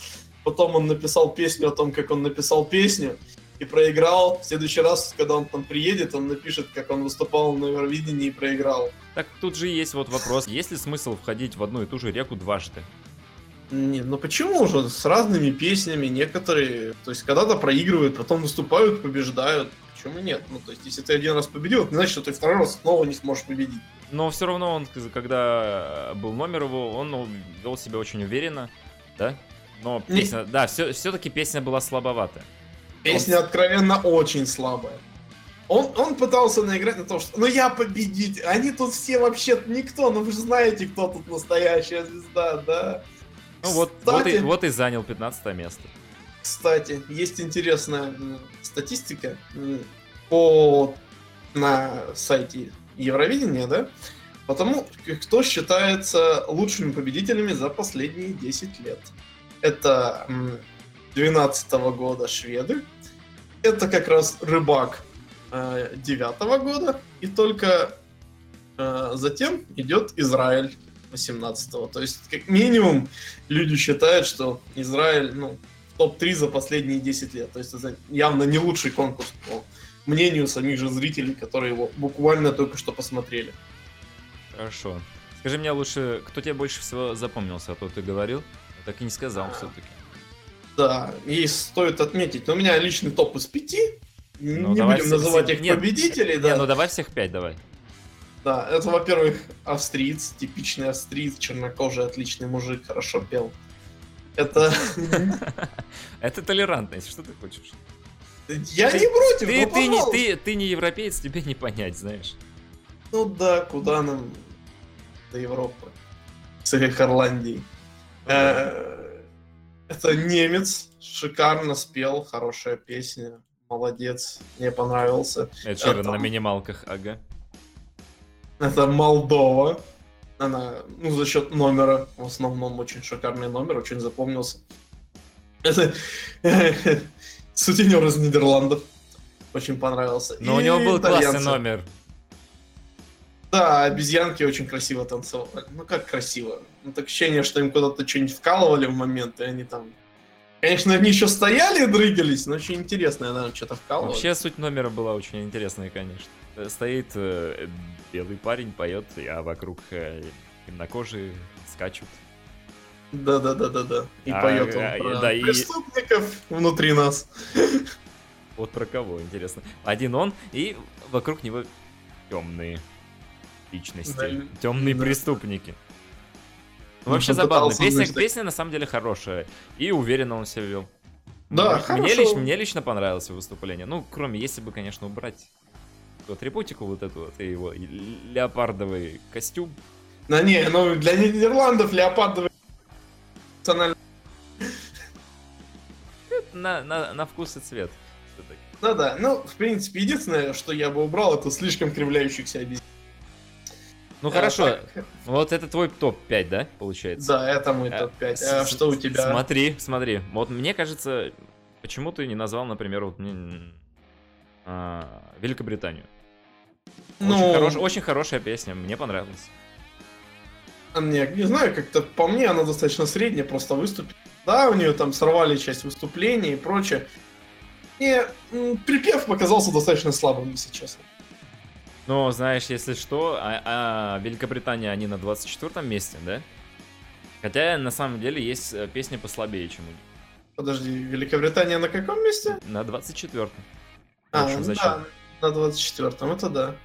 Потом 0.45 0.75
он 0.76 0.87
написал 0.87 1.35
песню 1.35 1.68
о 1.68 1.71
том, 1.71 1.92
как 1.92 2.11
он 2.11 2.23
написал 2.23 2.64
песню 2.64 3.16
и 3.58 3.64
проиграл. 3.64 4.38
В 4.40 4.44
следующий 4.44 4.80
раз, 4.80 5.14
когда 5.16 5.34
он 5.34 5.44
там 5.46 5.64
приедет, 5.64 6.14
он 6.14 6.28
напишет, 6.28 6.68
как 6.74 6.90
он 6.90 7.02
выступал 7.02 7.54
на 7.54 7.66
Евровидении 7.66 8.28
и 8.28 8.30
проиграл. 8.30 8.90
Так 9.14 9.26
тут 9.40 9.56
же 9.56 9.68
есть 9.68 9.94
вот 9.94 10.08
вопрос, 10.08 10.46
есть 10.46 10.70
ли 10.70 10.76
смысл 10.76 11.16
входить 11.16 11.56
в 11.56 11.62
одну 11.62 11.82
и 11.82 11.86
ту 11.86 11.98
же 11.98 12.12
реку 12.12 12.36
дважды? 12.36 12.82
Не, 13.70 14.00
ну 14.00 14.16
почему 14.16 14.66
же? 14.66 14.88
С 14.88 15.04
разными 15.04 15.50
песнями 15.50 16.06
некоторые, 16.06 16.94
то 17.04 17.10
есть 17.10 17.22
когда-то 17.24 17.56
проигрывают, 17.56 18.16
потом 18.16 18.42
выступают, 18.42 19.02
побеждают. 19.02 19.68
Почему 19.94 20.20
нет? 20.20 20.44
Ну, 20.50 20.60
то 20.64 20.70
есть, 20.70 20.86
если 20.86 21.02
ты 21.02 21.14
один 21.14 21.34
раз 21.34 21.48
победил, 21.48 21.82
это 21.82 21.90
не 21.90 21.96
значит, 21.96 22.12
что 22.12 22.22
ты 22.22 22.32
второй 22.32 22.58
раз 22.58 22.78
снова 22.80 23.04
не 23.04 23.14
сможешь 23.14 23.44
победить. 23.44 23.80
Но 24.12 24.30
все 24.30 24.46
равно 24.46 24.76
он, 24.76 24.86
когда 25.12 26.12
был 26.14 26.32
номер 26.32 26.62
его, 26.62 26.92
он 26.92 27.28
вел 27.64 27.76
себя 27.76 27.98
очень 27.98 28.22
уверенно, 28.22 28.70
да? 29.18 29.36
Но 29.82 30.02
Не- 30.08 30.20
песня, 30.20 30.44
да, 30.44 30.68
все, 30.68 30.92
все-таки 30.92 31.30
песня 31.30 31.60
была 31.60 31.80
слабовата. 31.80 32.42
Песня 33.02 33.38
откровенно 33.38 34.00
очень 34.00 34.47
слабая. 34.47 34.99
Он, 35.69 35.93
он 35.97 36.14
пытался 36.14 36.62
наиграть 36.62 36.97
на 36.97 37.05
том, 37.05 37.21
что 37.21 37.38
ну 37.38 37.47
я 37.47 37.69
победитель, 37.69 38.43
они 38.45 38.73
тут 38.73 38.95
все 38.95 39.19
вообще 39.19 39.62
никто, 39.67 40.11
ну 40.11 40.23
вы 40.23 40.33
же 40.33 40.38
знаете, 40.38 40.87
кто 40.87 41.09
тут 41.09 41.28
настоящая 41.28 42.07
звезда, 42.07 42.57
да? 42.59 43.02
Ну 43.62 43.71
вот, 43.73 43.93
вот, 44.05 44.26
и, 44.26 44.31
Кстати- 44.31 44.43
вот 44.43 44.64
и 44.64 44.69
занял 44.69 45.02
15 45.02 45.55
место. 45.55 45.83
Кстати, 46.43 47.02
есть 47.11 47.38
интересная 47.40 48.14
статистика 48.62 49.37
по 50.31 50.95
на 51.52 52.02
сайте 52.14 52.73
Евровидения, 52.97 53.67
да? 53.67 53.88
Потому 54.47 54.87
кто 55.23 55.43
считается 55.43 56.47
лучшими 56.49 56.93
победителями 56.93 57.52
за 57.52 57.69
последние 57.69 58.33
10 58.33 58.81
лет. 58.81 59.00
Это 59.61 60.26
2012 61.18 61.72
года 61.96 62.28
шведы, 62.28 62.84
это 63.62 63.88
как 63.88 64.06
раз 64.06 64.38
рыбак 64.40 65.02
2009 65.50 66.62
года, 66.62 67.00
и 67.20 67.26
только 67.26 67.96
э, 68.76 69.10
затем 69.14 69.64
идет 69.76 70.12
Израиль 70.16 70.76
18 71.10 71.70
То 71.90 72.00
есть, 72.00 72.20
как 72.30 72.48
минимум, 72.48 73.08
люди 73.48 73.76
считают, 73.76 74.26
что 74.26 74.60
Израиль, 74.76 75.34
ну, 75.34 75.58
топ-3 75.96 76.34
за 76.34 76.46
последние 76.46 77.00
10 77.00 77.34
лет. 77.34 77.52
То 77.52 77.58
есть 77.58 77.75
это 77.75 77.96
явно 78.10 78.44
не 78.44 78.58
лучший 78.58 78.92
конкурс 78.92 79.32
по 79.48 79.64
мнению 80.06 80.46
самих 80.46 80.78
же 80.78 80.88
зрителей, 80.88 81.34
которые 81.34 81.72
его 81.72 81.90
буквально 81.96 82.52
только 82.52 82.78
что 82.78 82.92
посмотрели. 82.92 83.52
Хорошо. 84.56 85.00
Скажи 85.40 85.58
мне 85.58 85.72
лучше, 85.72 86.22
кто 86.26 86.40
тебе 86.40 86.54
больше 86.54 86.80
всего 86.80 87.14
запомнился, 87.16 87.72
а 87.72 87.75
то 87.75 87.88
ты 87.88 88.02
говорил, 88.02 88.44
а 88.80 88.87
так 88.87 89.00
и 89.00 89.04
не 89.04 89.10
сказал 89.10 89.46
А. 89.46 89.54
все-таки. 89.54 89.98
Да, 90.78 91.12
и 91.26 91.44
стоит 91.49 92.00
отметить, 92.00 92.49
у 92.49 92.54
меня 92.54 92.78
личный 92.78 93.11
топ 93.11 93.35
из 93.35 93.47
пяти. 93.47 93.99
Ну, 94.38 94.75
не 94.75 94.80
будем 94.80 94.99
все- 95.00 95.08
называть 95.16 95.50
их 95.50 95.61
нет, 95.61 95.75
победителей, 95.75 96.37
Не, 96.37 96.40
да. 96.40 96.56
ну 96.56 96.66
давай 96.66 96.87
всех 96.87 97.08
пять, 97.08 97.32
давай. 97.32 97.56
Да, 98.44 98.68
это, 98.70 98.88
во-первых, 98.88 99.42
австриец, 99.64 100.35
типичный 100.38 100.90
австриец, 100.90 101.37
чернокожий, 101.38 102.04
отличный 102.04 102.47
мужик, 102.47 102.87
хорошо 102.87 103.20
пел. 103.28 103.50
Это... 104.37 104.73
Это 106.20 106.42
толерантность, 106.42 107.11
что 107.11 107.25
ты 107.25 107.32
хочешь? 107.40 107.73
Я 108.47 108.92
не 108.92 109.08
против, 109.08 109.49
Ты, 109.49 109.66
ну, 109.66 109.73
ты, 109.75 109.80
не, 109.88 109.97
пожалуйста. 109.97 110.11
ты, 110.12 110.37
ты 110.37 110.54
не 110.54 110.66
европеец, 110.66 111.18
тебе 111.18 111.42
не 111.42 111.56
понять, 111.56 111.99
знаешь. 111.99 112.37
Ну 113.11 113.25
да, 113.25 113.62
куда 113.62 114.00
нам 114.02 114.32
до 115.32 115.40
Европы? 115.40 115.88
С 116.62 116.73
их 116.75 117.00
Ирландией. 117.00 117.64
Э, 118.26 118.88
Это 119.88 120.14
немец, 120.14 120.88
шикарно 121.00 121.75
спел, 121.75 122.23
хорошая 122.25 122.76
песня, 122.76 123.40
молодец, 123.71 124.38
мне 124.59 124.71
понравился. 124.71 125.49
Это 125.64 126.02
там- 126.02 126.12
на 126.14 126.18
минималках, 126.18 126.85
ага. 126.87 127.18
Это 128.59 128.87
Молдова. 128.87 129.80
Она, 130.38 130.75
ну, 130.99 131.11
за 131.11 131.26
счет 131.26 131.52
номера, 131.54 132.09
в 132.16 132.26
основном 132.26 132.78
очень 132.78 133.02
шикарный 133.02 133.49
номер, 133.49 133.78
очень 133.78 133.99
запомнился. 134.00 134.59
Это 135.62 135.92
сутенер 137.54 138.04
из 138.07 138.16
Нидерландов. 138.16 138.83
Очень 139.54 139.78
понравился. 139.78 140.37
Но 140.40 140.57
у 140.57 140.61
И 140.61 140.64
него 140.64 140.78
был 140.78 141.00
классный 141.00 141.21
итальянцы. 141.23 141.49
номер. 141.49 141.85
Да, 143.50 143.85
обезьянки 143.85 144.43
очень 144.43 144.67
красиво 144.67 145.05
танцевали. 145.05 145.67
Ну 145.71 145.85
как 145.85 146.07
красиво? 146.07 146.62
Ну, 146.85 146.93
так 146.93 147.07
ощущение, 147.07 147.43
что 147.43 147.61
им 147.61 147.71
куда-то 147.71 148.07
что-нибудь 148.07 148.35
вкалывали 148.37 148.87
в 148.87 148.93
момент, 148.93 149.40
и 149.40 149.45
они 149.45 149.64
там... 149.64 149.90
Конечно, 150.61 150.93
они 150.95 151.09
еще 151.09 151.28
стояли 151.28 151.85
и 151.85 151.87
дрыгались, 151.87 152.47
но 152.47 152.57
очень 152.57 152.75
интересно, 152.75 153.33
наверное, 153.33 153.55
что-то 153.55 153.76
вкалывали. 153.76 154.12
Вообще 154.12 154.35
суть 154.35 154.59
номера 154.59 154.90
была 154.90 155.14
очень 155.14 155.43
интересная, 155.45 155.88
конечно. 155.88 156.26
Э, 156.57 156.69
Стоит 156.69 157.12
э, 157.14 157.69
белый 158.12 158.37
парень, 158.37 158.73
поет, 158.73 159.07
а 159.17 159.43
вокруг 159.43 159.78
э, 159.93 160.23
темнокожие 160.67 161.33
скачут. 161.73 162.09
Да-да-да-да-да. 163.12 164.07
И 164.25 164.31
А, 164.31 164.43
поет 164.43 164.75
он 164.75 164.83
а, 164.83 164.97
про 164.99 165.21
да, 165.21 165.33
и- 165.33 165.43
преступников 165.43 166.31
внутри 166.50 166.93
нас. 166.93 167.28
Вот 168.57 168.71
про 168.71 168.85
кого, 168.85 169.21
интересно. 169.23 169.62
Один 169.85 170.17
он, 170.17 170.35
и 170.52 170.76
вокруг 171.11 171.45
него 171.45 171.62
темные 172.28 172.81
личности. 173.72 174.16
Да, 174.16 174.60
темные 174.60 174.94
да. 174.94 175.04
преступники. 175.04 175.75
Ну, 177.04 177.12
вообще 177.12 177.34
забавно. 177.34 177.75
Песня, 177.75 178.06
песня 178.12 178.42
на 178.42 178.50
самом 178.50 178.70
деле 178.70 178.87
хорошая. 178.87 179.46
И 179.78 179.90
уверенно 179.90 180.37
он 180.37 180.46
себя 180.46 180.64
вел. 180.64 180.88
Да, 181.50 181.76
мне, 181.76 181.82
хорошо. 181.82 182.14
лично, 182.14 182.38
мне 182.38 182.56
лично 182.56 182.82
понравилось 182.82 183.30
выступление. 183.30 183.87
Ну, 183.87 184.04
кроме, 184.10 184.38
если 184.38 184.60
бы, 184.60 184.70
конечно, 184.70 185.06
убрать 185.06 185.48
вот 186.26 186.37
атрибутику 186.37 186.84
вот 186.84 187.02
эту 187.02 187.20
вот, 187.20 187.34
и 187.38 187.50
его 187.50 187.72
и 187.72 187.87
леопардовый 188.32 189.20
костюм. 189.32 189.75
Да 190.28 190.42
не, 190.42 190.68
ну 190.68 190.94
для 190.94 191.16
Нидерландов 191.16 191.92
леопардовый 191.92 192.50
национальный... 193.60 193.96
На, 196.52 196.82
на, 196.82 197.14
на 197.14 197.26
вкус 197.26 197.56
и 197.56 197.60
цвет. 197.60 197.90
всё-таки. 198.34 198.60
Ну 198.82 198.94
да, 198.94 199.16
ну, 199.18 199.42
в 199.42 199.54
принципе, 199.54 200.00
единственное, 200.00 200.52
что 200.52 200.72
я 200.72 200.90
бы 200.90 201.02
убрал, 201.02 201.34
это 201.34 201.50
слишком 201.50 201.90
кривляющихся 201.90 202.58
обезьян. 202.60 202.88
Ну 204.20 204.28
А, 204.30 204.32
хорошо, 204.32 204.64
так, 204.94 205.04
вот 205.26 205.52
это 205.52 205.68
твой 205.68 205.88
топ-5, 205.88 206.48
да, 206.48 206.66
получается? 206.78 207.28
Да, 207.28 207.50
это 207.50 207.72
мой 207.72 207.88
Э, 207.90 207.98
топ-5. 207.98 208.37
с- 208.37 208.42
А 208.42 208.64
с- 208.64 208.70
что 208.70 208.88
у 208.88 208.94
тебя? 208.96 209.30
Смотри, 209.30 209.76
смотри. 209.78 210.20
Вот 210.32 210.50
мне 210.50 210.75
кажется, 210.75 211.30
почему 211.82 212.10
ты 212.10 212.26
не 212.26 212.34
назвал, 212.34 212.64
например, 212.64 213.04
вот 213.04 213.16
а, 214.66 215.22
Великобританию? 215.40 216.04
Очень, 217.20 217.28
Ну, 217.28 217.52
хорош- 217.54 217.76
очень 217.76 218.02
хорошая 218.02 218.40
песня, 218.40 218.75
мне 218.75 218.96
понравилась. 218.96 219.48
а 220.94 221.00
не, 221.00 221.26
не 221.34 221.44
знаю, 221.44 221.75
как-то 221.75 222.02
по 222.02 222.26
мне 222.26 222.46
она 222.48 222.64
достаточно 222.64 223.06
средняя, 223.06 223.44
просто 223.44 223.75
выступит. 223.75 224.16
Да, 224.46 224.68
у 224.70 224.75
нее 224.75 224.92
там 224.94 225.12
сорвали 225.12 225.56
часть 225.56 225.84
выступления 225.84 226.54
и 226.54 226.56
прочее. 226.56 227.06
Мне 228.00 228.25
м, 228.52 228.76
припев 228.78 229.26
показался 229.26 229.72
достаточно 229.72 230.10
слабым, 230.12 230.50
если 230.52 230.72
честно. 230.72 231.02
Но 232.08 232.30
знаешь, 232.30 232.64
если 232.70 232.94
что, 232.94 233.38
а, 233.38 233.62
а 233.64 234.18
Великобритания, 234.20 234.90
они 234.90 235.06
на 235.06 235.18
24 235.18 235.86
месте, 235.86 236.16
да? 236.24 236.40
Хотя 237.42 237.76
на 237.76 237.90
самом 237.90 238.18
деле 238.18 238.42
есть 238.42 238.72
э, 238.72 238.88
песни 238.88 239.18
послабее, 239.18 239.68
чем 239.68 239.84
у 239.84 239.88
них. 239.88 239.98
Подожди, 240.56 240.90
Великобритания 240.90 241.76
на 241.76 241.88
каком 241.88 242.24
месте? 242.24 242.58
На 242.66 242.82
24 242.82 243.50
А, 244.32 244.44
общем 244.44 244.62
ну 244.62 244.74
да, 244.74 245.04
на 245.42 245.46
24-м, 245.52 246.32
это 246.32 246.48
да. 246.48 246.76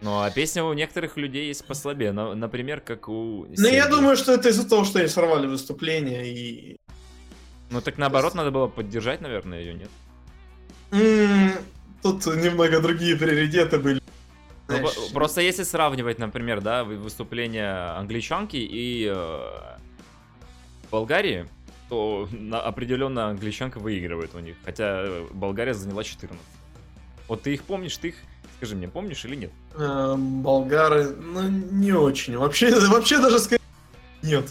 Ну, 0.00 0.20
а 0.22 0.30
песня 0.30 0.64
у 0.64 0.72
некоторых 0.72 1.18
людей 1.18 1.46
есть 1.48 1.66
послабее. 1.66 2.12
на- 2.12 2.34
например, 2.34 2.80
как 2.80 3.08
у... 3.10 3.46
Ну, 3.46 3.68
я 3.68 3.86
думаю, 3.86 4.16
что 4.16 4.32
это 4.32 4.48
из-за 4.48 4.66
того, 4.68 4.84
что 4.84 4.98
они 4.98 5.08
сорвали 5.08 5.46
выступление 5.46 6.26
и... 6.26 6.76
Ну, 7.70 7.82
так 7.82 7.98
наоборот, 7.98 8.34
надо 8.34 8.50
было 8.50 8.66
поддержать, 8.66 9.20
наверное, 9.20 9.60
ее, 9.60 9.74
нет? 9.74 9.90
М, 10.90 11.52
Тут 12.02 12.26
немного 12.26 12.80
другие 12.80 13.14
приоритеты 13.16 13.78
были. 13.78 14.00
Ну, 14.68 14.76
Знаешь, 14.78 15.12
Просто 15.12 15.40
если 15.42 15.62
сравнивать, 15.62 16.18
например, 16.18 16.60
да, 16.60 16.84
вы- 16.84 16.96
выступление 16.96 17.70
англичанки 17.98 18.56
и 18.56 19.12
э, 19.14 19.76
Болгарии, 20.90 21.46
то 21.88 22.28
на- 22.32 22.60
определенно 22.60 23.28
англичанка 23.28 23.78
выигрывает 23.78 24.34
у 24.34 24.38
них. 24.38 24.56
Хотя 24.64 25.02
э, 25.04 25.26
Болгария 25.32 25.74
заняла 25.74 26.02
14. 26.02 26.40
Вот 27.28 27.42
ты 27.42 27.54
их 27.54 27.62
помнишь, 27.64 27.96
ты 27.98 28.08
их, 28.08 28.14
скажи 28.56 28.74
мне, 28.76 28.88
помнишь 28.88 29.24
или 29.24 29.36
нет? 29.36 29.50
э, 29.76 30.14
болгары, 30.16 31.10
ну, 31.10 31.42
не 31.48 31.92
очень. 31.92 32.36
Вообще, 32.38 32.70
вообще 32.88 33.18
даже 33.18 33.38
скорее 33.38 33.60
нет. 34.22 34.50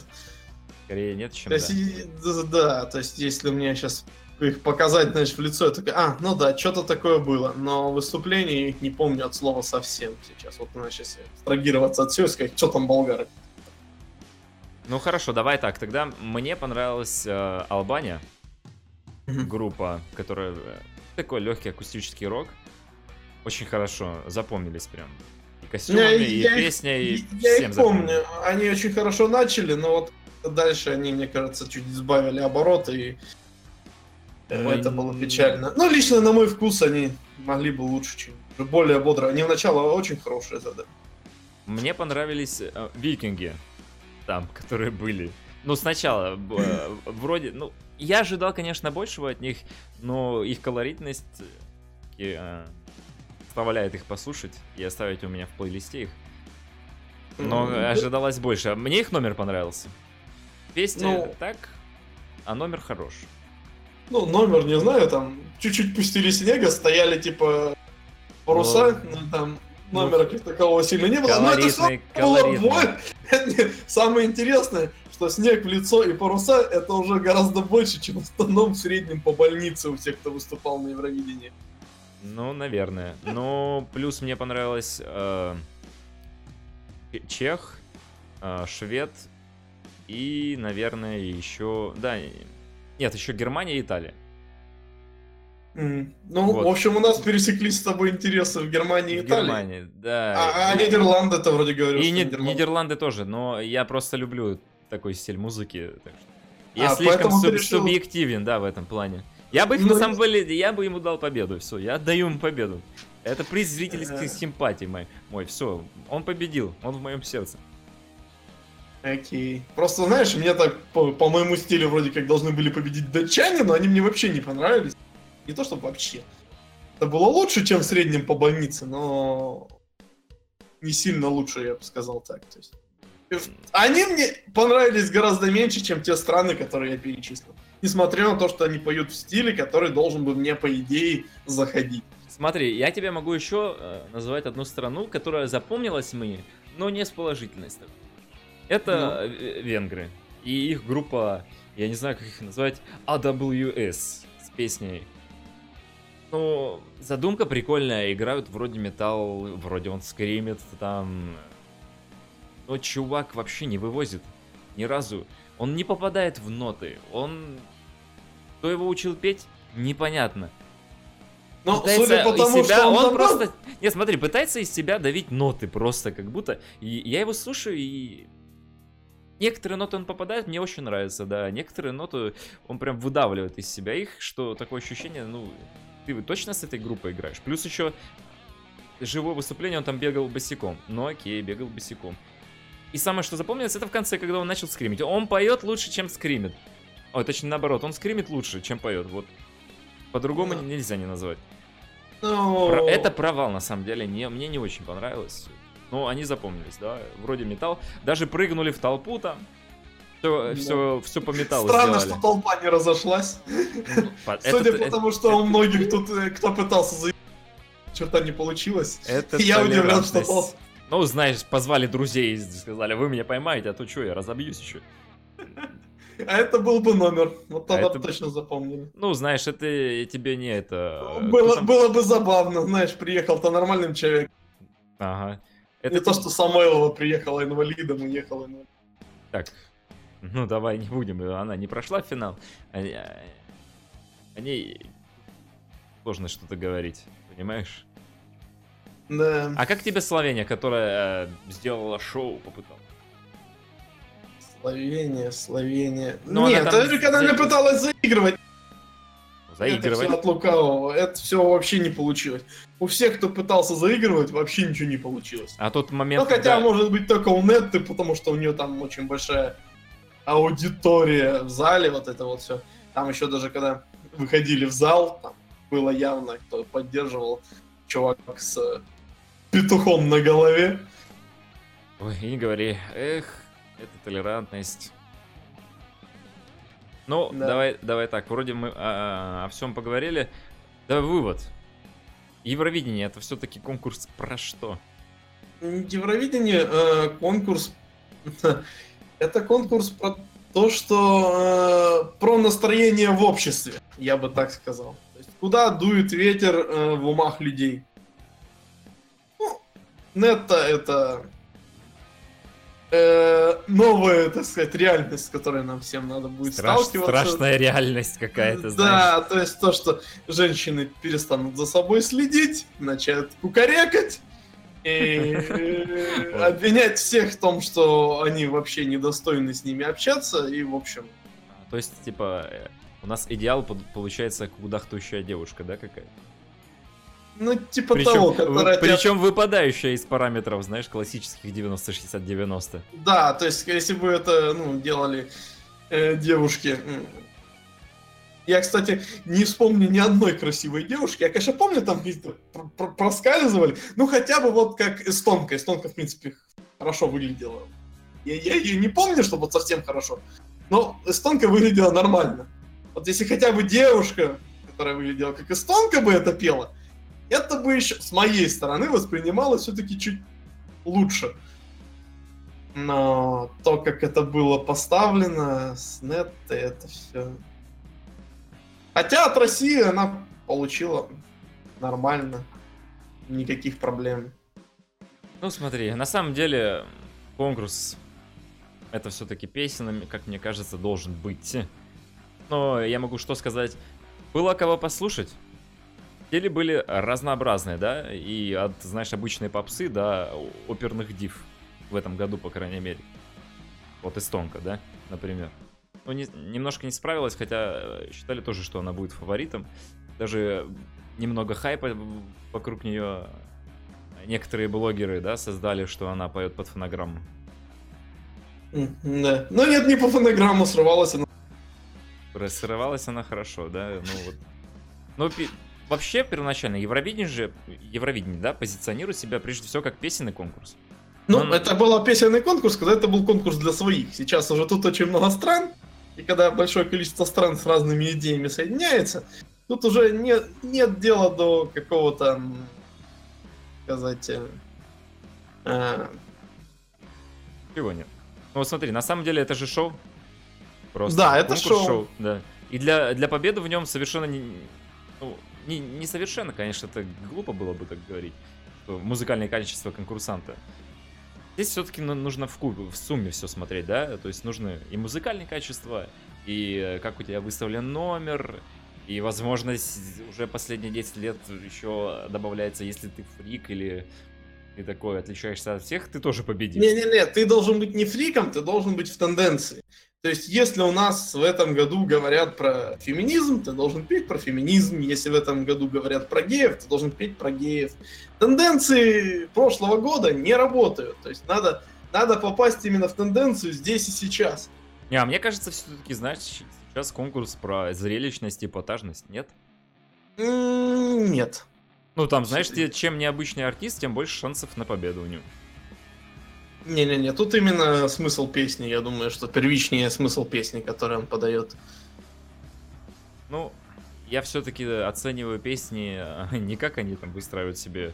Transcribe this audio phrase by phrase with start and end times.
[0.85, 1.55] Скорее нет, чем То да.
[1.55, 4.05] есть, да, да, то есть, если мне сейчас
[4.39, 8.69] их показать, знаешь, в лицо, я такой, а, ну да, что-то такое было, но выступление
[8.69, 10.59] их не помню от слова совсем сейчас.
[10.59, 13.27] Вот надо сейчас абстрагироваться от всего и сказать, что там болгары.
[14.89, 15.77] Ну хорошо, давай так.
[15.79, 18.19] Тогда мне понравилась э, Албания,
[19.27, 20.57] группа, которая э,
[21.15, 22.47] такой легкий акустический рок.
[23.45, 25.07] Очень хорошо запомнились прям.
[25.61, 29.27] И костюмами, Я- и я их- песня, и Я всем их помню, они очень хорошо
[29.29, 30.11] начали, но вот
[30.53, 33.17] дальше они, мне кажется, чуть сбавили обороты, и
[34.53, 35.73] это было печально.
[35.75, 39.27] Ну, лично на мой вкус они могли бы лучше, чем более бодро.
[39.27, 40.87] Они в начало очень хорошие задали.
[41.65, 43.53] Мне понравились э, викинги
[44.25, 45.31] там, которые были.
[45.63, 49.57] Ну, сначала, э, вроде, ну, я ожидал, конечно, большего от них,
[50.01, 51.41] но их колоритность
[52.17, 52.65] э,
[53.45, 56.09] заставляет их послушать и оставить у меня в плейлисте их.
[57.37, 58.75] Но ожидалось больше.
[58.75, 59.89] Мне их номер понравился.
[60.73, 61.69] Песня ну, так,
[62.45, 63.13] а номер хорош.
[64.13, 67.75] Ну, номер, не знаю, там чуть-чуть пустили снега, стояли типа
[68.45, 69.59] паруса, но, ну, там
[69.91, 71.39] ну, номера как такового сильно не было.
[71.39, 72.99] Но это все было
[73.87, 78.73] Самое интересное, что снег в лицо и паруса это уже гораздо больше, чем в остальном
[78.73, 81.51] в среднем по больнице у всех, кто выступал на Евровидении.
[82.21, 83.15] Ну, наверное.
[83.23, 85.55] Ну, плюс мне понравилось э,
[87.27, 87.79] чех,
[88.41, 89.09] э, швед
[90.07, 91.95] и, наверное, еще...
[91.97, 92.15] Да,
[93.03, 94.13] нет, еще Германия и Италия.
[95.75, 96.13] Mm.
[96.29, 96.63] Ну, вот.
[96.63, 99.45] в общем, у нас пересеклись с тобой интересы в Германии и в Италии.
[99.45, 100.35] Германии, да.
[100.37, 102.01] А, а Нидерланды это вроде говорил.
[102.01, 102.53] И не, Нидерланды.
[102.53, 104.57] Нидерланды тоже, но я просто люблю
[104.89, 105.91] такой стиль музыки.
[106.05, 106.27] Так что...
[106.75, 107.79] Я а, слишком суб- решил...
[107.79, 109.23] субъективен, да, в этом плане.
[109.51, 112.27] Я бы их ну, на самом деле, я бы ему дал победу, все, я отдаю
[112.27, 112.81] ему победу.
[113.25, 117.57] Это приз зрительских симпатий мой, мой, все, он победил, он в моем сердце.
[119.03, 119.61] Окей.
[119.75, 123.73] Просто, знаешь, мне так по, по моему стилю вроде как должны были победить датчане, но
[123.73, 124.95] они мне вообще не понравились.
[125.45, 126.23] Не то чтобы вообще.
[126.95, 129.67] Это было лучше, чем в среднем по больнице, но
[130.79, 132.41] не сильно лучше, я бы сказал так.
[132.45, 137.53] То есть, они мне понравились гораздо меньше, чем те страны, которые я перечислил.
[137.81, 142.03] Несмотря на то, что они поют в стиле, который должен бы мне, по идее, заходить.
[142.29, 146.43] Смотри, я тебе могу еще э, назвать одну страну, которая запомнилась мне,
[146.77, 147.93] но не с положительной стороны.
[148.67, 149.61] Это ну.
[149.61, 150.09] венгры.
[150.43, 155.03] И их группа, я не знаю, как их назвать, AWS с песней
[156.33, 158.11] ну, задумка прикольная.
[158.11, 161.37] Играют вроде металл, вроде он скримит там.
[162.67, 164.23] Но чувак вообще не вывозит
[164.75, 165.27] ни разу.
[165.59, 166.97] Он не попадает в ноты.
[167.11, 167.59] Он...
[168.57, 169.45] Кто его учил петь,
[169.75, 170.49] непонятно.
[171.65, 173.53] Но пытается судя по тому, себя, что он, он просто...
[173.79, 176.59] Нет, смотри, пытается из себя давить ноты просто, как будто...
[176.79, 178.25] И я его слушаю, и...
[179.43, 181.51] Некоторые ноты он попадает, мне очень нравится, да.
[181.51, 182.33] Некоторые ноты
[182.65, 185.51] он прям выдавливает из себя их, что такое ощущение, ну,
[186.05, 187.41] ты точно с этой группой играешь?
[187.41, 187.91] Плюс еще
[189.01, 190.77] живое выступление, он там бегал босиком.
[190.87, 192.15] Ну окей, бегал босиком.
[192.93, 195.01] И самое, что запомнилось, это в конце, когда он начал скримить.
[195.01, 196.55] Он поет лучше, чем скримит.
[197.11, 199.07] Ой, точнее наоборот, он скримит лучше, чем поет.
[199.07, 199.25] Вот.
[200.13, 201.37] По-другому нельзя не назвать.
[202.21, 202.69] Но...
[202.69, 202.87] Ну.
[202.87, 204.07] Это провал, на самом деле.
[204.07, 205.49] Не, мне не очень понравилось.
[205.91, 206.97] Но они запомнились, да.
[207.21, 207.79] Вроде металл.
[208.03, 209.37] Даже прыгнули в толпу там.
[210.19, 210.55] Все, да.
[210.55, 212.09] все, все по металлу Странно, сделали.
[212.11, 213.39] что толпа не разошлась.
[213.45, 217.19] Ну, Судя по тому, что у многих тут, э, кто пытался заебать,
[217.93, 219.01] черта не получилось.
[219.05, 220.47] Это Я удивлен, что толпа...
[220.89, 224.79] Ну, знаешь, позвали друзей и сказали, вы меня поймаете, а то что, я разобьюсь еще.
[226.27, 227.33] А это был бы номер.
[227.49, 228.91] Вот тогда а точно запомнили.
[228.95, 229.65] Ну, знаешь, это
[230.05, 231.19] тебе не это...
[231.23, 231.65] Было, там...
[231.65, 234.33] было бы забавно, знаешь, приехал-то нормальным человеком.
[234.99, 235.41] Ага.
[235.83, 238.67] Это не то, что Самойлова приехала инвалидом, уехала инвалидом.
[239.31, 239.47] Так,
[240.21, 242.39] ну давай не будем, она не прошла в финал.
[242.71, 244.89] О ней
[246.03, 247.03] сложно что-то говорить,
[247.35, 247.85] понимаешь?
[249.09, 249.53] Да.
[249.57, 252.81] А как тебе Словения, которая э, сделала шоу, попыталась?
[254.61, 256.17] Словения, Словения.
[256.25, 257.15] Но Нет, она, там...
[257.15, 258.35] она не пыталась заигрывать.
[259.57, 259.99] Заигрывать.
[259.99, 260.91] Это все от лукавого.
[260.91, 262.43] Это все вообще не получилось.
[262.79, 265.55] У всех, кто пытался заигрывать, вообще ничего не получилось.
[265.57, 266.23] А тот момент.
[266.23, 266.59] Ну, хотя, да...
[266.59, 269.55] может быть, только у Нетты, потому что у нее там очень большая
[270.25, 272.61] аудитория в зале, вот это вот все.
[272.93, 273.83] Там еще даже когда
[274.17, 275.33] выходили в зал, там
[275.69, 277.41] было явно, кто поддерживал
[277.87, 278.81] чувак с
[279.51, 280.79] петухом на голове.
[281.99, 282.77] Ой, не говори.
[282.95, 283.25] Эх,
[283.77, 284.91] это толерантность.
[287.07, 287.47] Ну, да.
[287.47, 290.29] давай, давай так, вроде мы о, о всем поговорили.
[290.87, 291.41] Давай вывод.
[292.43, 294.77] Евровидение это все-таки конкурс про что?
[295.61, 297.73] Евровидение э, конкурс
[299.19, 300.17] Это конкурс про
[300.53, 304.95] то, что э, про настроение в обществе, я бы так сказал.
[305.13, 307.83] То есть, куда дует ветер э, в умах людей.
[309.39, 309.61] Ну,
[310.13, 311.25] Нетта это
[312.93, 317.11] э, новая, так сказать, реальность, с которой нам всем надо будет Страш, сталкиваться.
[317.11, 318.77] Страшная реальность какая-то, знаешь.
[318.77, 324.21] Да, то есть то, что женщины перестанут за собой следить, начинают кукарекать,
[324.83, 330.75] И э, обвинять всех в том, что они вообще недостойны с ними общаться, и в
[330.75, 331.07] общем...
[331.71, 332.67] То есть, типа, э,
[333.01, 336.05] у нас идеал получается кудахтущая девушка, да, какая?
[337.39, 338.77] Ну, типа того, Причем, которая...
[338.77, 342.81] тебя- причем выпадающая из параметров, знаешь, классических 90-60-90.
[343.05, 345.29] Да, то есть, если бы это, ну, делали
[345.89, 346.77] э, девушки...
[348.45, 351.23] Я, кстати, не вспомню ни одной красивой девушки.
[351.23, 352.03] Я, конечно, помню, там
[352.97, 353.77] проскальзывали.
[353.95, 355.55] Ну, хотя бы вот как эстонка.
[355.55, 356.35] Эстонка, в принципе,
[356.77, 357.61] хорошо выглядела.
[358.25, 360.19] Я, я ее не помню, чтобы вот совсем хорошо.
[360.69, 362.49] Но эстонка выглядела нормально.
[362.93, 364.37] Вот если хотя бы девушка,
[364.69, 366.75] которая выглядела как эстонка бы это пела,
[367.33, 370.19] это бы еще с моей стороны воспринималось все-таки чуть
[370.85, 371.35] лучше.
[372.75, 377.31] Но то, как это было поставлено с нетто, это все...
[378.93, 381.09] Хотя от России она получила
[381.79, 382.43] нормально.
[383.29, 384.31] Никаких проблем.
[385.41, 386.85] Ну, смотри, на самом деле
[387.37, 387.97] конкурс
[388.91, 391.57] это все-таки песенами, как мне кажется, должен быть.
[392.49, 393.75] Но я могу что сказать?
[394.33, 395.29] Было кого послушать.
[396.33, 400.33] Стили были разнообразные, да, и от, знаешь, обычной попсы до
[400.67, 401.45] оперных див
[401.91, 402.97] в этом году, по крайней мере.
[404.01, 404.79] Вот эстонка, да,
[405.11, 405.51] например.
[406.05, 409.67] Ну, не- немножко не справилась, хотя э, считали тоже, что она будет фаворитом.
[410.17, 410.67] Даже
[411.19, 411.95] немного хайпа
[412.51, 413.27] вокруг нее
[414.25, 417.19] некоторые блогеры, да, создали, что она поет под фонограмму.
[418.71, 419.45] Да.
[419.51, 421.27] Но нет, не по фонограмму срывалась она.
[422.49, 424.35] Срывалась она хорошо, да, ну вот.
[425.17, 425.49] Ну, пи-
[425.89, 430.75] вообще, первоначально, Евровидение же, Евровидение, да, позиционирует себя прежде всего как песенный конкурс.
[431.27, 434.13] Ну, Ну, это был песенный конкурс, когда это был конкурс для своих.
[434.13, 435.69] Сейчас уже тут очень много стран,
[436.15, 439.23] и когда большое количество стран с разными идеями соединяется,
[439.67, 442.41] тут уже нет, нет дела до какого-то,
[443.85, 444.47] сказать, э,
[445.65, 446.07] э,
[447.73, 448.07] Чего нет?
[448.53, 449.93] Ну вот смотри, на самом деле это же шоу.
[450.91, 452.07] Просто Да, это конкурс шоу.
[452.19, 452.41] Да.
[452.69, 454.43] И для, для победы в нем совершенно не,
[455.21, 458.33] ну, не, не совершенно, конечно, это глупо было бы так говорить.
[458.83, 460.55] что Музыкальное качество конкурсанта.
[461.55, 464.17] Здесь все-таки нужно в, кубе, в сумме все смотреть, да?
[464.17, 466.09] То есть нужно и музыкальное качество,
[466.47, 468.59] и э, как у тебя выставлен номер,
[469.07, 469.99] и возможность
[470.29, 474.07] уже последние 10 лет еще добавляется, если ты фрик или
[474.75, 476.81] ты такой отличаешься от всех, ты тоже победишь.
[476.81, 479.83] Не-не-не, ты должен быть не фриком, ты должен быть в тенденции.
[480.23, 484.37] То есть, если у нас в этом году говорят про феминизм, ты должен петь про
[484.37, 484.99] феминизм.
[484.99, 487.91] Если в этом году говорят про геев, ты должен петь про геев.
[488.39, 491.17] Тенденции прошлого года не работают.
[491.21, 491.83] То есть, надо,
[492.13, 494.69] надо попасть именно в тенденцию здесь и сейчас.
[495.09, 496.39] Не, а мне кажется, все-таки, знаешь,
[496.93, 499.49] сейчас конкурс про зрелищность и эпатажность, нет?
[500.37, 501.65] Нет.
[502.15, 505.43] Ну, там, знаешь, чем необычный артист, тем больше шансов на победу у него.
[506.85, 511.75] Не-не-не, тут именно смысл песни, я думаю, что первичнее смысл песни, который он подает.
[513.49, 513.71] Ну,
[514.27, 518.11] я все-таки оцениваю песни а, не как они там выстраивают себе э,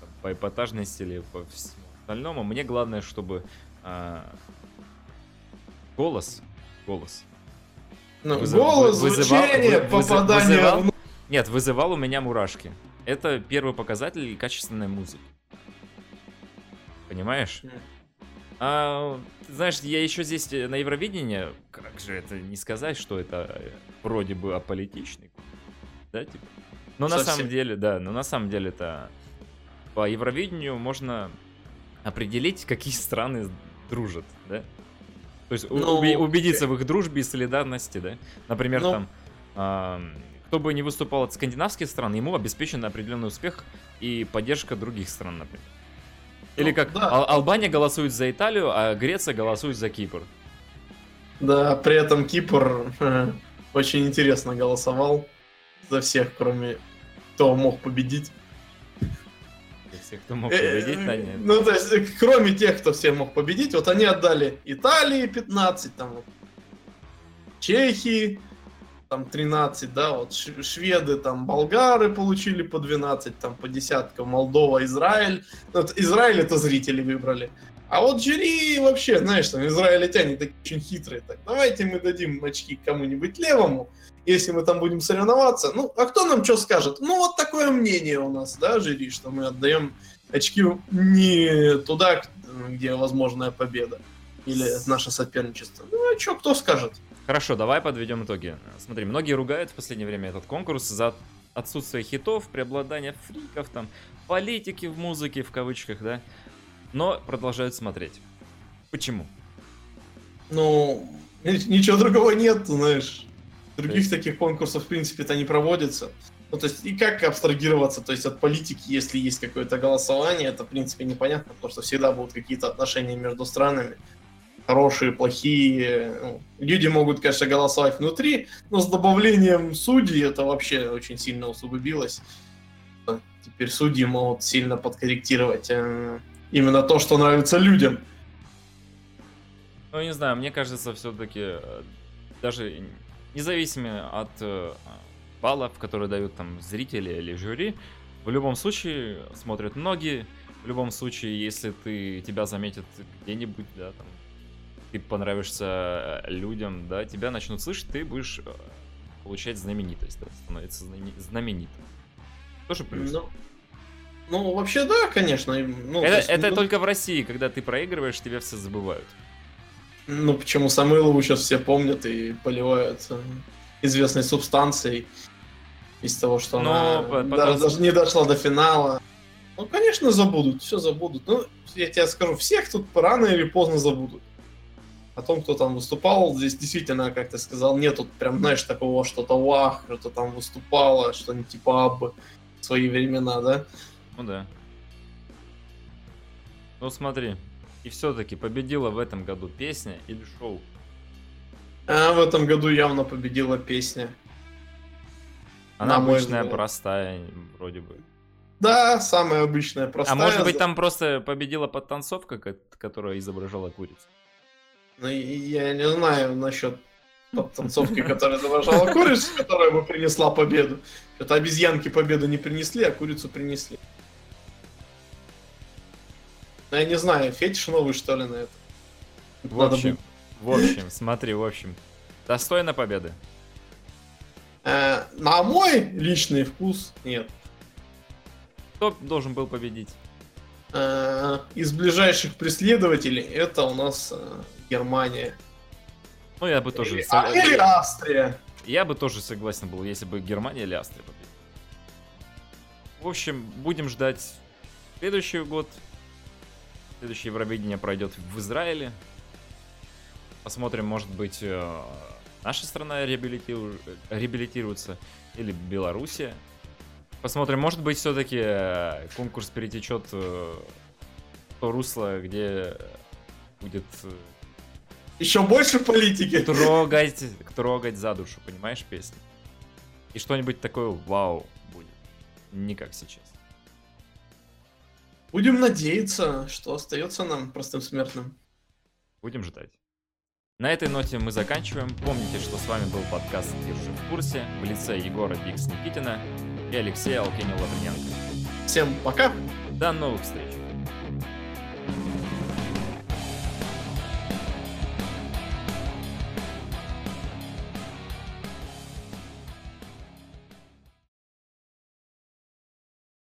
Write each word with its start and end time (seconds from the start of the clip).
там, 0.00 0.08
по 0.22 0.32
эпатажности 0.32 1.02
или 1.02 1.22
по 1.32 1.44
всему 1.46 1.84
остальному. 2.00 2.44
Мне 2.44 2.64
главное, 2.64 3.00
чтобы 3.00 3.42
а, 3.82 4.24
голос, 5.96 6.40
голос. 6.86 7.24
Ну, 8.22 8.38
Вызыв- 8.38 8.58
голос, 8.58 9.00
вы- 9.00 9.10
вызывал- 9.10 9.42
звучание, 9.46 9.80
вы- 9.80 9.88
попадание 10.02 10.56
вызывал? 10.58 10.84
Нет, 11.28 11.48
вызывал 11.48 11.92
у 11.92 11.96
меня 11.96 12.20
мурашки. 12.20 12.70
Это 13.06 13.38
первый 13.40 13.74
показатель 13.74 14.36
качественной 14.36 14.88
музыки. 14.88 15.20
Понимаешь? 17.08 17.62
А, 18.60 19.20
знаешь, 19.48 19.80
я 19.80 20.02
еще 20.02 20.22
здесь 20.22 20.52
э, 20.52 20.68
на 20.68 20.76
Евровидении, 20.76 21.46
как 21.70 21.98
же 22.00 22.14
это 22.14 22.38
не 22.38 22.56
сказать, 22.56 22.96
что 22.96 23.18
это 23.18 23.50
э, 23.60 23.70
вроде 24.02 24.34
бы 24.34 24.54
аполитичный, 24.54 25.30
да, 26.12 26.24
типа. 26.24 26.44
Но 26.98 27.08
на 27.08 27.18
самом 27.18 27.48
деле, 27.48 27.74
да, 27.76 27.98
но 27.98 28.12
на 28.12 28.22
самом 28.22 28.48
деле 28.48 28.68
это 28.68 29.10
по 29.94 30.06
Евровидению 30.08 30.76
можно 30.78 31.30
определить, 32.04 32.64
какие 32.64 32.94
страны 32.94 33.50
дружат, 33.90 34.24
да. 34.48 34.62
То 35.48 35.52
есть 35.52 35.68
Ну, 35.68 35.98
убе- 36.00 36.16
убедиться 36.16 36.66
в 36.68 36.74
их 36.74 36.86
дружбе 36.86 37.20
и 37.20 37.24
солидарности, 37.24 37.98
да. 37.98 38.16
Например, 38.48 38.80
Ну. 38.82 38.90
там, 38.92 39.08
ам, 39.56 40.12
кто 40.46 40.58
бы 40.60 40.72
не 40.72 40.82
выступал 40.82 41.24
от 41.24 41.32
скандинавских 41.34 41.88
стран, 41.88 42.14
ему 42.14 42.34
обеспечен 42.34 42.84
определенный 42.84 43.28
успех 43.28 43.64
и 44.00 44.24
поддержка 44.30 44.76
других 44.76 45.08
стран, 45.08 45.38
например. 45.38 45.64
Или 46.56 46.70
Ну, 46.70 46.74
как 46.74 46.92
да. 46.92 47.08
Ал- 47.10 47.28
Албания 47.28 47.68
голосует 47.68 48.12
за 48.12 48.30
Италию, 48.30 48.70
а 48.70 48.94
Греция 48.94 49.34
голосует 49.34 49.76
за 49.76 49.88
Кипр. 49.88 50.22
Да, 51.40 51.76
при 51.76 51.96
этом 51.96 52.26
Кипр 52.26 52.92
э, 53.00 53.32
очень 53.72 54.06
интересно 54.06 54.54
голосовал 54.54 55.26
за 55.90 56.00
всех, 56.00 56.32
кроме 56.38 56.78
кто 57.34 57.54
мог 57.56 57.80
победить. 57.80 58.30
Всех, 60.02 60.20
кто 60.22 60.34
мог 60.36 60.52
победить, 60.52 61.04
да, 61.04 61.16
нет. 61.16 61.36
Ну, 61.38 61.62
то 61.62 61.72
есть, 61.72 62.18
кроме 62.18 62.52
тех, 62.54 62.78
кто 62.78 62.92
всем 62.92 63.16
мог 63.16 63.34
победить, 63.34 63.74
вот 63.74 63.88
они 63.88 64.04
отдали 64.04 64.58
Италии 64.64 65.26
15, 65.26 65.96
там, 65.96 66.22
Чехии, 67.58 68.38
там 69.14 69.24
13, 69.26 69.94
да, 69.94 70.10
вот 70.10 70.32
шведы, 70.32 71.16
там, 71.16 71.46
болгары 71.46 72.12
получили 72.12 72.62
по 72.62 72.80
12, 72.80 73.38
там, 73.38 73.54
по 73.54 73.68
десяткам, 73.68 74.30
Молдова, 74.30 74.84
Израиль. 74.84 75.44
Ну, 75.72 75.82
вот 75.82 75.92
Израиль 75.96 76.40
это 76.40 76.58
зрители 76.58 77.00
выбрали. 77.00 77.48
А 77.88 78.00
вот 78.00 78.20
жюри 78.20 78.80
вообще, 78.80 79.20
знаешь, 79.20 79.48
там, 79.50 79.64
израильтяне 79.68 80.36
такие 80.36 80.56
очень 80.64 80.80
хитрые. 80.80 81.20
Так, 81.20 81.38
давайте 81.46 81.84
мы 81.84 82.00
дадим 82.00 82.44
очки 82.44 82.76
кому-нибудь 82.84 83.38
левому, 83.38 83.88
если 84.26 84.50
мы 84.50 84.64
там 84.64 84.80
будем 84.80 85.00
соревноваться. 85.00 85.70
Ну, 85.72 85.92
а 85.96 86.06
кто 86.06 86.24
нам 86.24 86.42
что 86.42 86.56
скажет? 86.56 86.96
Ну, 86.98 87.18
вот 87.18 87.36
такое 87.36 87.70
мнение 87.70 88.18
у 88.18 88.32
нас, 88.32 88.56
да, 88.56 88.80
жюри, 88.80 89.10
что 89.10 89.30
мы 89.30 89.46
отдаем 89.46 89.94
очки 90.32 90.64
не 90.90 91.78
туда, 91.78 92.22
где 92.68 92.96
возможная 92.96 93.52
победа. 93.52 94.00
Или 94.44 94.68
наше 94.86 95.12
соперничество. 95.12 95.86
Ну, 95.92 95.98
а 96.12 96.18
что, 96.18 96.34
кто 96.34 96.52
скажет? 96.54 96.94
Хорошо, 97.26 97.56
давай 97.56 97.80
подведем 97.80 98.24
итоги. 98.24 98.54
Смотри, 98.78 99.06
многие 99.06 99.32
ругают 99.32 99.70
в 99.70 99.74
последнее 99.74 100.06
время 100.06 100.28
этот 100.28 100.44
конкурс 100.44 100.86
за 100.86 101.14
отсутствие 101.54 102.04
хитов, 102.04 102.48
преобладание 102.48 103.14
фриков, 103.26 103.70
там, 103.70 103.88
политики 104.26 104.84
в 104.84 104.98
музыке, 104.98 105.42
в 105.42 105.50
кавычках, 105.50 106.02
да, 106.02 106.20
но 106.92 107.22
продолжают 107.26 107.74
смотреть. 107.74 108.20
Почему? 108.90 109.26
Ну, 110.50 111.08
ничего 111.42 111.96
другого 111.96 112.32
нет, 112.32 112.66
знаешь. 112.66 113.26
Других 113.78 113.98
есть... 113.98 114.10
таких 114.10 114.36
конкурсов, 114.36 114.84
в 114.84 114.86
принципе-то 114.86 115.34
не 115.34 115.44
проводится. 115.44 116.10
Ну, 116.50 116.58
то 116.58 116.66
есть, 116.66 116.84
и 116.84 116.94
как 116.94 117.22
абстрагироваться, 117.22 118.02
то 118.02 118.12
есть, 118.12 118.26
от 118.26 118.38
политики, 118.38 118.82
если 118.86 119.18
есть 119.18 119.40
какое-то 119.40 119.78
голосование, 119.78 120.50
это, 120.50 120.64
в 120.64 120.68
принципе, 120.68 121.04
непонятно, 121.04 121.54
потому 121.54 121.72
что 121.72 121.80
всегда 121.80 122.12
будут 122.12 122.34
какие-то 122.34 122.68
отношения 122.68 123.16
между 123.16 123.46
странами, 123.46 123.96
хорошие, 124.66 125.12
плохие. 125.12 126.18
Ну, 126.22 126.42
люди 126.58 126.86
могут, 126.86 127.20
конечно, 127.20 127.46
голосовать 127.46 127.98
внутри, 127.98 128.48
но 128.70 128.80
с 128.80 128.86
добавлением 128.86 129.74
судей 129.74 130.24
это 130.24 130.44
вообще 130.44 130.88
очень 130.88 131.18
сильно 131.18 131.48
усугубилось. 131.48 132.22
Теперь 133.42 133.70
судьи 133.70 134.04
могут 134.04 134.42
сильно 134.42 134.76
подкорректировать 134.76 135.70
э, 135.70 136.18
именно 136.50 136.82
то, 136.82 136.98
что 136.98 137.18
нравится 137.18 137.58
людям. 137.58 137.98
Ну, 139.92 140.02
не 140.02 140.14
знаю, 140.14 140.36
мне 140.36 140.50
кажется, 140.50 140.94
все-таки 140.94 141.40
э, 141.40 141.82
даже 142.40 142.82
независимо 143.34 144.08
от 144.08 144.30
э, 144.40 144.72
баллов, 145.42 145.72
которые 145.78 146.08
дают 146.08 146.34
там 146.34 146.58
зрители 146.62 147.10
или 147.10 147.34
жюри, 147.34 147.74
в 148.24 148.30
любом 148.30 148.56
случае 148.56 149.18
смотрят 149.34 149.76
многие. 149.76 150.26
В 150.64 150.66
любом 150.66 150.90
случае, 150.90 151.44
если 151.44 151.72
ты 151.84 152.22
тебя 152.22 152.46
заметят 152.46 152.86
где-нибудь, 153.22 153.66
да, 153.76 153.92
там, 153.92 154.06
ты 154.92 155.00
понравишься 155.00 156.22
э, 156.24 156.30
людям, 156.30 156.86
да, 156.88 157.04
тебя 157.04 157.30
начнут 157.30 157.60
слышать, 157.60 157.88
ты 157.88 158.04
будешь 158.04 158.40
э, 158.44 158.50
получать 159.24 159.58
знаменитость, 159.58 160.20
да, 160.20 160.26
становиться 160.44 160.84
знаменитым. 161.18 161.84
Тоже 162.68 162.84
плюс. 162.84 163.10
Ну, 163.10 163.28
ну, 164.30 164.54
вообще, 164.54 164.84
да, 164.84 165.08
конечно. 165.08 165.58
Ну, 165.58 166.02
это 166.02 166.16
есть, 166.16 166.28
это 166.28 166.50
ну... 166.50 166.56
только 166.56 166.78
в 166.78 166.84
России, 166.84 167.22
когда 167.22 167.48
ты 167.48 167.60
проигрываешь, 167.60 168.20
тебя 168.20 168.40
все 168.40 168.56
забывают. 168.56 169.04
Ну, 170.06 170.34
почему 170.34 170.68
Самойлову 170.68 171.20
сейчас 171.22 171.40
все 171.40 171.58
помнят 171.58 172.06
и 172.06 172.34
поливают 172.44 173.00
известной 173.82 174.22
субстанцией 174.22 175.06
из 176.02 176.16
того, 176.16 176.38
что 176.38 176.60
Но 176.60 176.98
она 176.98 177.24
потом... 177.24 177.58
даже 177.58 177.80
не 177.80 177.90
дошла 177.90 178.24
до 178.24 178.34
финала. 178.34 179.00
Ну, 179.56 179.66
конечно, 179.66 180.10
забудут, 180.10 180.62
все 180.62 180.78
забудут. 180.78 181.22
Ну, 181.26 181.44
я 181.74 181.86
тебе 181.88 182.06
скажу, 182.06 182.36
всех 182.36 182.70
тут 182.70 182.86
рано 182.94 183.26
или 183.26 183.44
поздно 183.44 183.78
забудут. 183.78 184.22
О 185.14 185.22
том, 185.22 185.42
кто 185.42 185.54
там 185.54 185.76
выступал, 185.76 186.34
здесь 186.34 186.56
действительно, 186.56 187.12
как 187.12 187.30
ты 187.30 187.38
сказал, 187.38 187.78
нет 187.78 187.96
тут 187.96 188.10
прям, 188.12 188.38
знаешь, 188.38 188.62
такого 188.64 189.04
что-то 189.04 189.40
вах, 189.40 189.84
кто 189.84 190.10
там 190.10 190.32
выступало, 190.32 191.12
что-нибудь 191.12 191.48
типа 191.48 191.84
аб 191.84 192.02
в 192.60 192.64
свои 192.64 192.88
времена, 192.88 193.40
да? 193.40 193.64
Ну 194.16 194.24
да. 194.24 194.46
Ну 196.80 196.90
смотри, 196.90 197.36
и 197.84 197.90
все-таки 197.90 198.34
победила 198.34 198.90
в 198.90 198.98
этом 198.98 199.24
году 199.24 199.48
песня 199.48 199.96
или 200.08 200.24
шоу? 200.38 200.60
А 201.86 202.12
в 202.12 202.18
этом 202.18 202.46
году 202.46 202.68
явно 202.68 203.04
победила 203.04 203.56
песня. 203.56 204.08
Она 205.78 205.96
обычная, 205.96 206.44
простая, 206.44 207.20
вроде 207.58 207.80
бы. 207.80 208.00
Да, 208.58 208.98
самая 209.00 209.42
обычная, 209.42 209.86
простая. 209.86 210.16
А 210.16 210.20
может 210.20 210.44
быть 210.44 210.58
там 210.58 210.74
просто 210.74 211.20
победила 211.20 211.66
подтанцовка, 211.66 212.38
которая 212.78 213.18
изображала 213.18 213.70
курицу? 213.70 214.08
Ну, 214.98 215.08
я 215.08 215.74
не 215.74 215.88
знаю 215.88 216.36
насчет 216.36 216.76
подтанцовки, 217.34 218.02
которая 218.02 218.38
изображала 218.38 218.92
курицу, 218.92 219.36
которая 219.36 219.70
бы 219.70 219.84
принесла 219.84 220.30
победу. 220.30 220.78
Это 221.18 221.34
обезьянки 221.34 221.88
победу 221.88 222.26
не 222.28 222.36
принесли, 222.36 222.84
а 222.84 222.90
курицу 222.90 223.28
принесли. 223.28 223.78
Ну, 226.70 226.76
я 226.78 226.84
не 226.84 226.98
знаю, 226.98 227.32
фетиш 227.32 227.68
новый, 227.68 227.94
что 227.94 228.16
ли, 228.16 228.24
на 228.24 228.34
это? 228.34 228.50
В 229.44 229.60
общем, 229.62 229.98
в 230.40 230.50
общем, 230.50 230.90
смотри, 230.90 231.34
в 231.34 231.44
общем, 231.44 231.74
достойна 232.26 232.72
победы. 232.72 233.12
Э, 234.64 235.04
на 235.12 235.42
мой 235.42 235.80
личный 235.80 236.44
вкус 236.44 236.92
нет. 237.04 237.28
Кто 238.76 238.96
должен 239.00 239.34
был 239.34 239.46
победить? 239.46 239.90
Э, 240.72 241.38
из 241.54 241.72
ближайших 241.72 242.34
преследователей 242.34 243.22
это 243.22 243.62
у 243.62 243.74
нас 243.74 244.12
э, 244.12 244.42
Германия. 244.74 245.34
Ну, 246.40 246.48
я 246.48 246.60
бы 246.60 246.72
тоже... 246.72 246.96
Или, 246.96 247.06
а, 247.10 247.30
или 247.30 247.56
Австрия. 247.56 248.36
Я 248.66 248.84
бы 248.84 248.94
тоже 248.94 249.20
согласен 249.20 249.68
был, 249.68 249.84
если 249.84 250.04
бы 250.04 250.20
Германия 250.20 250.64
или 250.64 250.74
Австрия 250.74 251.02
победила. 251.02 251.30
В 253.00 253.08
общем, 253.08 253.42
будем 253.56 253.88
ждать 253.88 254.34
следующий 254.98 255.40
год. 255.40 255.68
Следующее 256.98 257.30
Евровидение 257.32 257.78
пройдет 257.78 258.12
в 258.16 258.38
Израиле. 258.40 258.90
Посмотрим, 260.42 260.86
может 260.86 261.08
быть, 261.08 261.44
наша 262.42 262.66
страна 262.66 263.06
реабилитиру... 263.06 263.74
реабилитируется, 264.10 264.98
или 265.36 265.52
Белоруссия. 265.52 266.34
Посмотрим, 267.22 267.60
может 267.60 267.80
быть, 267.80 267.96
все-таки 267.96 268.38
э, 268.38 269.08
конкурс 269.16 269.48
перетечет 269.48 270.12
в 270.12 270.58
то 271.60 271.70
русло, 271.72 272.20
где 272.20 272.76
будет 273.60 273.84
э, 274.02 274.12
еще 275.18 275.42
больше 275.42 275.78
политики. 275.78 276.40
Трогать, 276.40 277.24
трогать 277.54 277.96
за 277.96 278.14
душу, 278.14 278.40
понимаешь, 278.44 278.84
песня? 278.88 279.18
И 280.12 280.18
что-нибудь 280.18 280.60
такое 280.60 280.88
вау 280.88 281.46
будет. 281.72 281.86
Не 282.52 282.74
как 282.74 282.94
сейчас. 282.94 283.22
Будем 285.32 285.58
надеяться, 285.58 286.46
что 286.48 286.74
остается 286.74 287.24
нам 287.24 287.50
простым 287.50 287.80
смертным. 287.80 288.38
Будем 289.20 289.42
ждать. 289.42 289.70
На 290.60 290.72
этой 290.72 290.88
ноте 290.88 291.18
мы 291.18 291.32
заканчиваем. 291.32 291.88
Помните, 291.96 292.38
что 292.38 292.56
с 292.56 292.66
вами 292.66 292.84
был 292.90 293.00
подкаст 293.10 293.50
«Держи 293.66 293.90
в 293.90 294.10
курсе» 294.10 294.44
в 294.60 294.64
лице 294.64 294.96
Егора 294.96 295.34
Бикс 295.34 295.66
Никитина 295.66 296.20
и 296.72 296.76
Алексея 296.76 297.22
Алкени 297.22 297.52
Лаврененко. 297.52 298.14
Всем 298.66 298.94
пока! 299.02 299.32
До 299.72 299.90
новых 299.90 300.22
встреч! 300.22 300.63